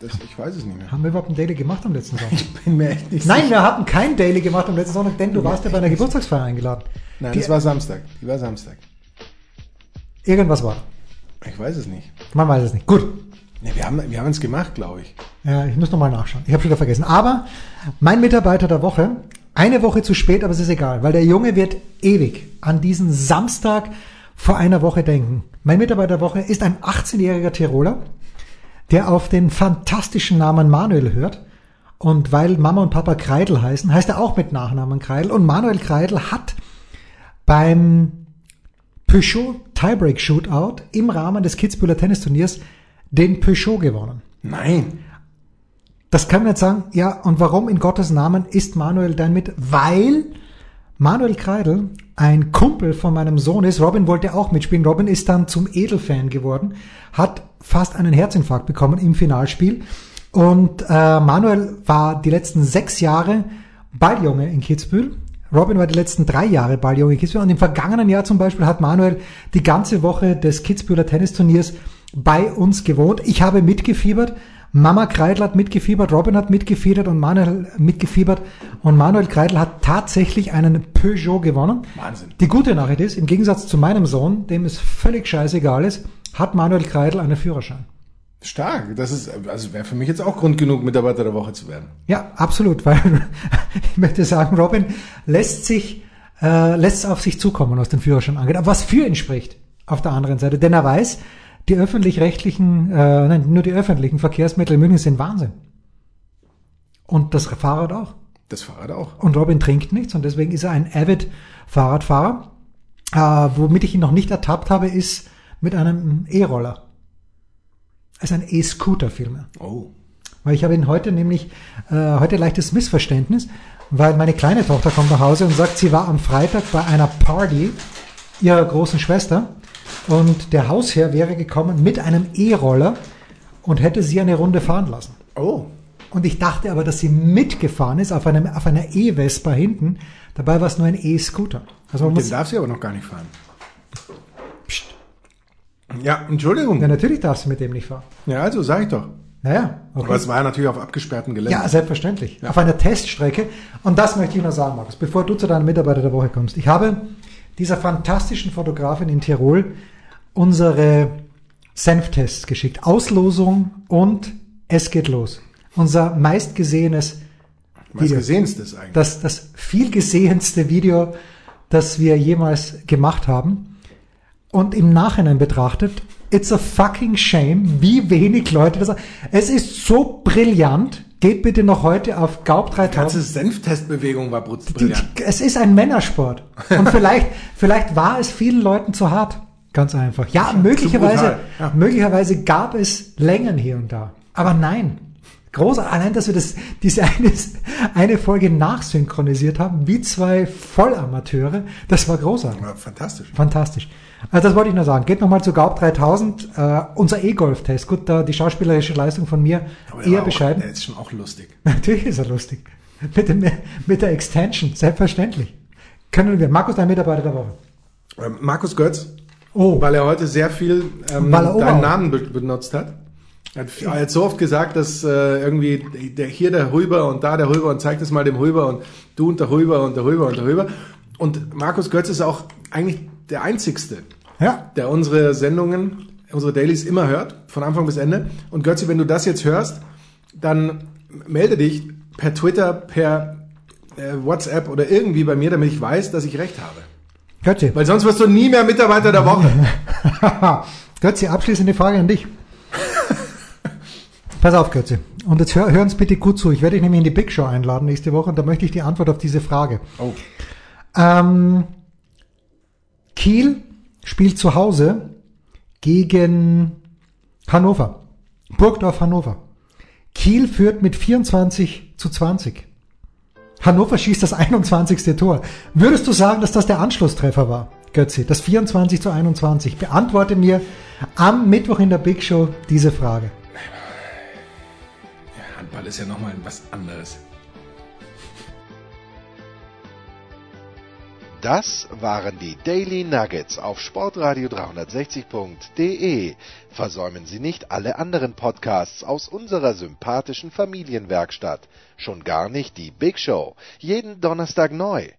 Das, 0.00 0.12
ich 0.24 0.36
weiß 0.38 0.56
es 0.56 0.64
nicht 0.64 0.76
mehr. 0.76 0.90
Haben 0.90 1.02
wir 1.02 1.10
überhaupt 1.10 1.28
ein 1.30 1.34
Daily 1.36 1.54
gemacht 1.54 1.84
am 1.86 1.92
letzten 1.92 2.18
Sonntag? 2.18 2.32
Ich 2.40 2.64
bin 2.64 2.76
mir 2.76 2.90
echt 2.90 3.12
nicht 3.12 3.26
Nein, 3.26 3.42
sicher. 3.42 3.50
wir 3.50 3.62
hatten 3.62 3.84
kein 3.84 4.16
Daily 4.16 4.40
gemacht 4.40 4.68
am 4.68 4.76
letzten 4.76 4.94
Sonntag, 4.94 5.16
denn 5.18 5.32
du 5.32 5.42
warst 5.44 5.64
ja 5.64 5.70
bei 5.70 5.78
einer 5.78 5.90
Geburtstagsfeier 5.90 6.42
eingeladen. 6.44 6.82
Nein, 7.20 7.32
Die- 7.32 7.38
das 7.40 7.48
war 7.48 7.60
Samstag. 7.60 8.02
Die 8.20 8.26
war 8.26 8.38
Samstag. 8.38 8.78
Irgendwas 10.24 10.62
war. 10.62 10.76
Ich 11.44 11.58
weiß 11.58 11.76
es 11.76 11.86
nicht. 11.86 12.10
Man 12.34 12.48
weiß 12.48 12.62
es 12.64 12.74
nicht. 12.74 12.86
Gut. 12.86 13.02
Nee, 13.62 13.72
wir 13.74 13.84
haben 13.84 14.10
wir 14.10 14.20
haben 14.20 14.30
es 14.30 14.40
gemacht, 14.40 14.74
glaube 14.74 15.02
ich. 15.02 15.14
Ja, 15.44 15.66
ich 15.66 15.76
muss 15.76 15.90
nochmal 15.90 16.10
nachschauen. 16.10 16.42
Ich 16.46 16.52
habe 16.52 16.62
schon 16.62 16.70
wieder 16.70 16.76
vergessen. 16.76 17.04
Aber 17.04 17.46
mein 18.00 18.20
Mitarbeiter 18.20 18.66
der 18.66 18.82
Woche, 18.82 19.10
eine 19.54 19.82
Woche 19.82 20.02
zu 20.02 20.14
spät, 20.14 20.42
aber 20.42 20.52
es 20.52 20.60
ist 20.60 20.68
egal, 20.68 21.02
weil 21.02 21.12
der 21.12 21.24
Junge 21.24 21.54
wird 21.54 21.76
ewig 22.00 22.48
an 22.60 22.80
diesen 22.80 23.12
Samstag 23.12 23.90
vor 24.34 24.56
einer 24.56 24.82
Woche 24.82 25.04
denken. 25.04 25.44
Mein 25.62 25.78
Mitarbeiter 25.78 26.18
der 26.18 26.20
Woche 26.20 26.40
ist 26.40 26.62
ein 26.62 26.78
18-jähriger 26.78 27.52
Tiroler, 27.52 27.98
der 28.90 29.08
auf 29.08 29.28
den 29.28 29.50
fantastischen 29.50 30.38
Namen 30.38 30.68
Manuel 30.68 31.12
hört. 31.12 31.44
Und 31.98 32.32
weil 32.32 32.58
Mama 32.58 32.82
und 32.82 32.90
Papa 32.90 33.14
Kreidel 33.14 33.62
heißen, 33.62 33.92
heißt 33.92 34.08
er 34.08 34.18
auch 34.18 34.36
mit 34.36 34.50
Nachnamen 34.50 34.98
Kreidel. 34.98 35.30
Und 35.30 35.46
Manuel 35.46 35.78
Kreidel 35.78 36.32
hat 36.32 36.56
beim 37.46 38.26
Peugeot 39.06 39.60
Tiebreak 39.74 40.20
Shootout 40.20 40.82
im 40.90 41.10
Rahmen 41.10 41.44
des 41.44 41.56
Kitzbüheler 41.56 41.96
Tennisturniers 41.96 42.58
den 43.12 43.38
Peugeot 43.38 43.78
gewonnen. 43.78 44.22
Nein. 44.42 44.98
Das 46.10 46.28
kann 46.28 46.42
man 46.42 46.50
jetzt 46.50 46.60
sagen, 46.60 46.84
ja, 46.92 47.20
und 47.22 47.40
warum 47.40 47.68
in 47.68 47.78
Gottes 47.78 48.10
Namen 48.10 48.46
ist 48.50 48.74
Manuel 48.76 49.14
dann 49.14 49.32
mit? 49.32 49.52
Weil 49.56 50.24
Manuel 50.98 51.34
Kreidel 51.34 51.90
ein 52.16 52.52
Kumpel 52.52 52.92
von 52.92 53.14
meinem 53.14 53.38
Sohn 53.38 53.64
ist. 53.64 53.80
Robin 53.80 54.06
wollte 54.06 54.34
auch 54.34 54.52
mitspielen. 54.52 54.84
Robin 54.84 55.06
ist 55.06 55.28
dann 55.28 55.48
zum 55.48 55.68
Edelfan 55.72 56.28
geworden, 56.28 56.74
hat 57.12 57.42
fast 57.60 57.96
einen 57.96 58.12
Herzinfarkt 58.12 58.66
bekommen 58.66 58.98
im 58.98 59.14
Finalspiel. 59.14 59.82
Und 60.32 60.84
äh, 60.88 61.20
Manuel 61.20 61.78
war 61.86 62.20
die 62.20 62.30
letzten 62.30 62.64
sechs 62.64 63.00
Jahre 63.00 63.44
Balljunge 63.92 64.50
in 64.50 64.60
Kitzbühel. 64.60 65.16
Robin 65.54 65.76
war 65.76 65.86
die 65.86 65.94
letzten 65.94 66.24
drei 66.24 66.46
Jahre 66.46 66.78
Balljunge 66.78 67.14
in 67.14 67.18
Kitzbühel. 67.18 67.42
Und 67.42 67.50
im 67.50 67.58
vergangenen 67.58 68.08
Jahr 68.08 68.24
zum 68.24 68.38
Beispiel 68.38 68.66
hat 68.66 68.80
Manuel 68.80 69.18
die 69.54 69.62
ganze 69.62 70.02
Woche 70.02 70.36
des 70.36 70.62
Kitzbüheler 70.62 71.06
Tennisturniers 71.06 71.74
bei 72.14 72.52
uns 72.52 72.84
gewohnt. 72.84 73.20
Ich 73.24 73.42
habe 73.42 73.62
mitgefiebert. 73.62 74.34
Mama 74.74 75.04
Kreidl 75.04 75.42
hat 75.42 75.54
mitgefiebert, 75.54 76.12
Robin 76.12 76.34
hat 76.34 76.48
mitgefiebert 76.48 77.06
und 77.06 77.20
Manuel 77.20 77.70
mitgefiebert. 77.76 78.40
Und 78.82 78.96
Manuel 78.96 79.26
Kreidl 79.26 79.58
hat 79.58 79.82
tatsächlich 79.82 80.52
einen 80.52 80.82
Peugeot 80.94 81.40
gewonnen. 81.40 81.82
Wahnsinn. 81.94 82.28
Die 82.40 82.48
gute 82.48 82.74
Nachricht 82.74 83.00
ist, 83.00 83.18
im 83.18 83.26
Gegensatz 83.26 83.66
zu 83.66 83.76
meinem 83.76 84.06
Sohn, 84.06 84.46
dem 84.46 84.64
es 84.64 84.78
völlig 84.78 85.26
scheißegal 85.26 85.84
ist, 85.84 86.06
hat 86.32 86.54
Manuel 86.54 86.84
Kreidl 86.84 87.20
einen 87.20 87.36
Führerschein. 87.36 87.84
Stark. 88.40 88.96
Das 88.96 89.12
ist 89.12 89.30
also 89.46 89.72
wäre 89.74 89.84
für 89.84 89.94
mich 89.94 90.08
jetzt 90.08 90.20
auch 90.20 90.36
Grund 90.38 90.56
genug, 90.56 90.82
Mitarbeiter 90.82 91.22
der 91.22 91.34
Woche 91.34 91.52
zu 91.52 91.68
werden. 91.68 91.88
Ja, 92.06 92.32
absolut, 92.36 92.84
weil 92.86 93.00
ich 93.74 93.98
möchte 93.98 94.24
sagen, 94.24 94.56
Robin 94.56 94.86
lässt 95.26 95.66
sich, 95.66 96.02
äh, 96.40 96.76
lässt 96.76 97.04
es 97.04 97.10
auf 97.10 97.20
sich 97.20 97.38
zukommen, 97.38 97.78
was 97.78 97.90
den 97.90 98.00
Führerschein 98.00 98.38
angeht. 98.38 98.56
Aber 98.56 98.66
was 98.66 98.82
für 98.82 99.06
ihn 99.06 99.14
spricht, 99.14 99.56
auf 99.86 100.00
der 100.00 100.12
anderen 100.12 100.38
Seite, 100.38 100.58
denn 100.58 100.72
er 100.72 100.82
weiß, 100.82 101.18
die 101.68 101.76
öffentlich-rechtlichen, 101.76 102.90
äh, 102.90 103.28
nein, 103.28 103.52
nur 103.52 103.62
die 103.62 103.72
öffentlichen 103.72 104.18
Verkehrsmittel 104.18 104.74
in 104.74 104.80
München 104.80 104.98
sind 104.98 105.18
Wahnsinn. 105.18 105.52
Und 107.06 107.34
das 107.34 107.46
Fahrrad 107.46 107.92
auch. 107.92 108.14
Das 108.48 108.62
Fahrrad 108.62 108.90
auch. 108.90 109.18
Und 109.18 109.36
Robin 109.36 109.60
trinkt 109.60 109.92
nichts 109.92 110.14
und 110.14 110.24
deswegen 110.24 110.52
ist 110.52 110.64
er 110.64 110.70
ein 110.70 110.90
avid 110.92 111.28
Fahrradfahrer. 111.66 112.52
Äh, 113.12 113.18
womit 113.56 113.84
ich 113.84 113.94
ihn 113.94 114.00
noch 114.00 114.10
nicht 114.12 114.30
ertappt 114.30 114.70
habe, 114.70 114.88
ist 114.88 115.28
mit 115.60 115.74
einem 115.74 116.26
E-Roller. 116.28 116.84
Also 118.18 118.34
ein 118.34 118.44
E-Scooter 118.46 119.10
vielmehr. 119.10 119.48
Oh. 119.58 119.90
Weil 120.44 120.54
ich 120.54 120.64
habe 120.64 120.74
ihn 120.74 120.86
heute 120.86 121.12
nämlich, 121.12 121.50
äh, 121.90 122.18
heute 122.18 122.36
leichtes 122.36 122.72
Missverständnis, 122.72 123.48
weil 123.90 124.16
meine 124.16 124.32
kleine 124.32 124.66
Tochter 124.66 124.90
kommt 124.90 125.10
nach 125.10 125.20
Hause 125.20 125.44
und 125.44 125.54
sagt, 125.54 125.78
sie 125.78 125.92
war 125.92 126.08
am 126.08 126.18
Freitag 126.18 126.64
bei 126.72 126.84
einer 126.84 127.06
Party 127.06 127.70
ihrer 128.40 128.64
großen 128.64 128.98
Schwester 128.98 129.54
und 130.08 130.52
der 130.52 130.68
Hausherr 130.68 131.12
wäre 131.12 131.36
gekommen 131.36 131.82
mit 131.82 131.98
einem 131.98 132.26
E-Roller 132.34 132.94
und 133.62 133.80
hätte 133.80 134.02
sie 134.02 134.20
eine 134.20 134.34
Runde 134.34 134.60
fahren 134.60 134.90
lassen. 134.90 135.14
Oh. 135.34 135.66
Und 136.10 136.26
ich 136.26 136.38
dachte 136.38 136.70
aber, 136.70 136.84
dass 136.84 136.98
sie 136.98 137.08
mitgefahren 137.08 137.98
ist 137.98 138.12
auf, 138.12 138.26
einem, 138.26 138.46
auf 138.46 138.66
einer 138.66 138.94
E-Vespa 138.94 139.52
hinten. 139.52 139.98
Dabei 140.34 140.60
war 140.60 140.66
es 140.66 140.78
nur 140.78 140.86
ein 140.86 140.98
E-Scooter. 141.00 141.62
Also 141.92 142.10
Den 142.10 142.30
darf 142.30 142.48
sie 142.48 142.58
aber 142.58 142.66
noch 142.66 142.80
gar 142.80 142.92
nicht 142.92 143.04
fahren. 143.04 143.26
Psst. 144.66 144.84
Ja, 146.02 146.26
Entschuldigung. 146.28 146.80
ja, 146.80 146.88
natürlich 146.88 147.20
darfst 147.20 147.44
du 147.44 147.48
mit 147.48 147.60
dem 147.60 147.72
nicht 147.72 147.86
fahren. 147.86 148.02
Ja, 148.26 148.42
also 148.42 148.62
sag 148.62 148.82
ich 148.82 148.88
doch. 148.88 149.08
Naja, 149.42 149.80
okay. 149.94 150.04
Aber 150.06 150.14
es 150.14 150.28
war 150.28 150.42
natürlich 150.42 150.68
auf 150.68 150.78
abgesperrten 150.78 151.34
Gelände. 151.34 151.58
Ja, 151.58 151.68
selbstverständlich. 151.68 152.40
Ja. 152.40 152.50
Auf 152.50 152.58
einer 152.58 152.78
Teststrecke. 152.78 153.46
Und 153.82 153.98
das 153.98 154.16
möchte 154.16 154.38
ich 154.38 154.44
noch 154.44 154.52
sagen, 154.52 154.76
Markus, 154.76 154.94
bevor 154.96 155.26
du 155.26 155.34
zu 155.34 155.46
deinem 155.46 155.64
Mitarbeiter 155.64 156.00
der 156.00 156.12
Woche 156.12 156.28
kommst. 156.28 156.56
Ich 156.56 156.68
habe 156.68 156.98
dieser 157.58 157.76
fantastischen 157.76 158.52
Fotografin 158.52 159.08
in 159.08 159.20
Tirol 159.20 159.74
unsere 160.34 161.10
Senftests 161.74 162.46
geschickt. 162.46 162.84
Auslosung 162.84 163.70
und 163.88 164.32
es 164.68 164.90
geht 164.90 165.08
los. 165.08 165.40
Unser 165.74 166.16
meistgesehenes 166.16 167.20
Video. 167.94 168.16
gesehenstes 168.16 168.74
eigentlich. 168.74 168.92
das, 168.92 169.20
das 169.20 169.50
viel 169.54 169.90
gesehenste 169.90 170.68
Video, 170.68 171.14
das 171.68 171.98
wir 171.98 172.16
jemals 172.18 172.78
gemacht 172.86 173.28
haben. 173.28 173.78
Und 174.50 174.74
im 174.74 174.92
Nachhinein 174.92 175.38
betrachtet, 175.38 176.02
it's 176.30 176.52
a 176.52 176.58
fucking 176.58 177.16
shame, 177.16 177.80
wie 177.80 178.10
wenig 178.10 178.50
Leute 178.52 178.78
das 178.80 178.94
Es 179.30 179.48
ist 179.48 179.86
so 179.86 180.20
brillant. 180.24 181.04
Geht 181.20 181.42
bitte 181.42 181.62
noch 181.62 181.84
heute 181.84 182.18
auf 182.18 182.44
Gaub 182.44 182.70
Die 182.70 182.76
3000. 182.76 182.94
ganze 182.96 183.22
Senftestbewegung 183.22 184.30
war 184.32 184.42
Die, 184.42 184.72
brillant. 184.72 185.08
die, 185.18 185.22
es 185.22 185.40
ist 185.40 185.56
ein 185.56 185.74
Männersport. 185.74 186.42
Und 186.70 186.88
vielleicht, 186.88 187.28
vielleicht 187.56 187.94
war 187.94 188.18
es 188.18 188.30
vielen 188.30 188.60
Leuten 188.60 188.92
zu 188.92 189.10
hart. 189.10 189.40
Ganz 189.72 189.94
einfach. 189.94 190.28
Ja, 190.28 190.52
möglicherweise, 190.52 191.38
ja. 191.58 191.72
möglicherweise 191.74 192.42
gab 192.42 192.74
es 192.74 193.16
Längen 193.16 193.56
hier 193.56 193.76
und 193.76 193.90
da. 193.90 194.12
Aber 194.34 194.54
nein. 194.54 194.98
Großer, 195.52 195.90
allein, 195.90 196.14
dass 196.14 196.28
wir 196.28 196.34
das, 196.34 196.54
diese 196.82 197.02
eine, 197.02 197.30
eine 197.94 198.16
Folge 198.16 198.48
nachsynchronisiert 198.48 199.58
haben, 199.58 199.86
wie 199.86 200.00
zwei 200.00 200.46
Vollamateure, 200.46 201.64
das 201.88 202.08
war 202.08 202.16
großartig. 202.16 202.62
Ja, 202.62 202.74
fantastisch. 202.74 203.30
Fantastisch. 203.34 203.88
Also 204.30 204.48
das 204.48 204.56
wollte 204.56 204.70
ich 204.70 204.74
nur 204.74 204.84
sagen. 204.84 205.04
Geht 205.04 205.20
nochmal 205.20 205.42
zu 205.42 205.52
Gaub 205.52 205.78
3000, 205.78 206.48
äh, 206.56 206.80
unser 206.94 207.22
E-Golf-Test. 207.22 207.86
Gut, 207.86 208.08
da 208.08 208.22
die 208.22 208.32
schauspielerische 208.32 208.94
Leistung 208.94 209.26
von 209.26 209.42
mir 209.42 209.66
Aber 209.90 210.04
eher 210.04 210.20
auch, 210.20 210.24
bescheiden. 210.24 210.62
Der 210.62 210.70
ist 210.70 210.84
schon 210.84 210.96
auch 210.96 211.12
lustig. 211.12 211.48
Natürlich 211.64 212.06
ist 212.06 212.18
er 212.18 212.26
lustig. 212.26 212.64
Mit, 213.14 213.28
dem, 213.28 213.44
mit 213.86 214.00
der 214.00 214.12
Extension, 214.12 214.74
selbstverständlich. 214.74 215.52
Können 216.12 216.38
wir. 216.38 216.48
Markus, 216.48 216.76
dein 216.76 216.88
Mitarbeiter 216.88 217.22
der 217.22 217.34
Woche. 217.34 217.52
Ähm, 218.24 218.38
Markus 218.40 218.76
Götz, 218.76 219.08
Oh, 219.54 219.80
weil 219.80 219.94
er 219.94 220.04
heute 220.04 220.26
sehr 220.26 220.50
viel 220.50 220.84
ähm, 221.14 221.30
deinen 221.30 221.80
Namen 221.80 222.10
be 222.10 222.18
benutzt 222.18 222.74
hat. 222.74 222.94
Er 223.54 223.64
hat, 223.64 223.82
er 223.82 224.00
hat 224.00 224.10
so 224.10 224.24
oft 224.24 224.38
gesagt, 224.38 224.76
dass 224.76 225.04
äh, 225.04 225.42
irgendwie 225.42 225.84
der, 226.16 226.26
hier 226.26 226.50
der 226.50 226.72
Rüber 226.72 227.06
und 227.08 227.22
da 227.22 227.36
der 227.36 227.50
Rüber 227.50 227.68
und 227.68 227.80
zeigt 227.82 228.00
es 228.00 228.10
mal 228.10 228.24
dem 228.24 228.36
Rüber 228.36 228.66
und 228.66 228.82
du 229.14 229.28
und 229.28 229.40
der 229.40 229.50
Rüber 229.50 229.82
und 229.82 229.94
der 229.94 230.04
Rüber 230.04 230.26
und 230.28 230.36
der 230.38 230.46
Rüber. 230.46 230.68
Und 231.18 231.54
Markus 231.54 231.90
Götz 231.90 232.08
ist 232.08 232.22
auch 232.22 232.44
eigentlich 232.70 233.00
der 233.28 233.42
Einzigste, 233.42 233.98
ja. 234.40 234.70
der 234.76 234.88
unsere 234.88 235.34
Sendungen, 235.34 236.08
unsere 236.32 236.54
Dailies 236.54 236.84
immer 236.84 237.08
hört, 237.08 237.36
von 237.46 237.62
Anfang 237.62 237.84
bis 237.84 237.98
Ende. 237.98 238.30
Und 238.50 238.64
Götze, 238.64 238.88
wenn 238.88 238.96
du 238.96 239.04
das 239.04 239.26
jetzt 239.26 239.44
hörst, 239.44 239.82
dann 240.34 240.84
melde 241.26 241.58
dich 241.58 241.82
per 242.16 242.32
Twitter, 242.32 242.72
per 242.72 243.36
äh, 243.96 244.24
WhatsApp 244.24 244.70
oder 244.70 244.90
irgendwie 244.90 245.24
bei 245.24 245.36
mir, 245.36 245.50
damit 245.50 245.70
ich 245.70 245.80
weiß, 245.80 246.10
dass 246.10 246.24
ich 246.24 246.38
recht 246.38 246.58
habe. 246.58 246.80
Götze. 247.42 247.74
Weil 247.74 247.86
sonst 247.86 248.04
wirst 248.04 248.20
du 248.20 248.26
nie 248.26 248.48
mehr 248.48 248.64
Mitarbeiter 248.64 249.10
der 249.12 249.24
Woche. 249.24 249.50
Götze, 251.00 251.30
abschließende 251.30 251.74
Frage 251.74 251.98
an 251.98 252.08
dich. 252.08 252.26
Pass 254.40 254.54
auf, 254.54 254.70
Götze. 254.70 255.00
Und 255.24 255.40
jetzt 255.40 255.54
hör, 255.54 255.70
hör 255.70 255.82
uns 255.82 255.94
bitte 255.94 256.16
gut 256.16 256.38
zu. 256.38 256.50
Ich 256.50 256.62
werde 256.62 256.74
dich 256.74 256.82
nämlich 256.82 256.98
in 256.98 257.04
die 257.04 257.10
Big 257.10 257.30
Show 257.30 257.44
einladen 257.44 257.86
nächste 257.86 258.12
Woche 258.12 258.30
und 258.30 258.38
da 258.38 258.42
möchte 258.42 258.64
ich 258.64 258.70
die 258.70 258.82
Antwort 258.82 259.08
auf 259.08 259.18
diese 259.18 259.40
Frage. 259.40 259.80
Oh. 259.98 260.12
Ähm, 260.96 261.64
Kiel 263.14 263.62
spielt 264.04 264.38
zu 264.38 264.54
Hause 264.54 265.10
gegen 265.80 266.72
Hannover. 267.48 268.00
Burgdorf 268.56 269.00
Hannover. 269.00 269.36
Kiel 270.14 270.48
führt 270.48 270.82
mit 270.82 270.96
24 270.96 271.94
zu 271.96 272.08
20. 272.08 272.66
Hannover 273.62 273.96
schießt 273.96 274.22
das 274.22 274.32
21. 274.32 275.16
Tor. 275.16 275.40
Würdest 275.72 276.06
du 276.06 276.12
sagen, 276.12 276.40
dass 276.40 276.52
das 276.52 276.66
der 276.66 276.80
Anschlusstreffer 276.80 277.48
war, 277.48 277.68
Götzi? 277.92 278.26
Das 278.26 278.40
24 278.40 279.00
zu 279.00 279.10
21. 279.10 279.76
Beantworte 279.76 280.34
mir 280.36 280.60
am 281.14 281.48
Mittwoch 281.48 281.78
in 281.78 281.88
der 281.88 281.98
Big 281.98 282.22
Show 282.22 282.48
diese 282.68 282.90
Frage. 282.90 283.30
Handball 285.56 285.86
ist 285.86 285.98
ja 286.00 286.06
nochmal 286.06 286.34
was 286.42 286.62
anderes. 286.72 287.18
Das 291.40 291.88
waren 292.00 292.38
die 292.38 292.56
Daily 292.62 293.02
Nuggets 293.02 293.58
auf 293.58 293.80
Sportradio 293.80 294.48
360.de. 294.48 296.36
Versäumen 296.70 297.26
Sie 297.26 297.40
nicht 297.40 297.72
alle 297.72 297.98
anderen 297.98 298.34
Podcasts 298.34 299.02
aus 299.02 299.26
unserer 299.26 299.74
sympathischen 299.74 300.52
Familienwerkstatt. 300.52 301.68
Schon 302.02 302.24
gar 302.24 302.48
nicht 302.48 302.76
die 302.78 302.90
Big 302.90 303.16
Show. 303.16 303.54
Jeden 303.78 304.20
Donnerstag 304.20 304.72
neu. 304.72 305.12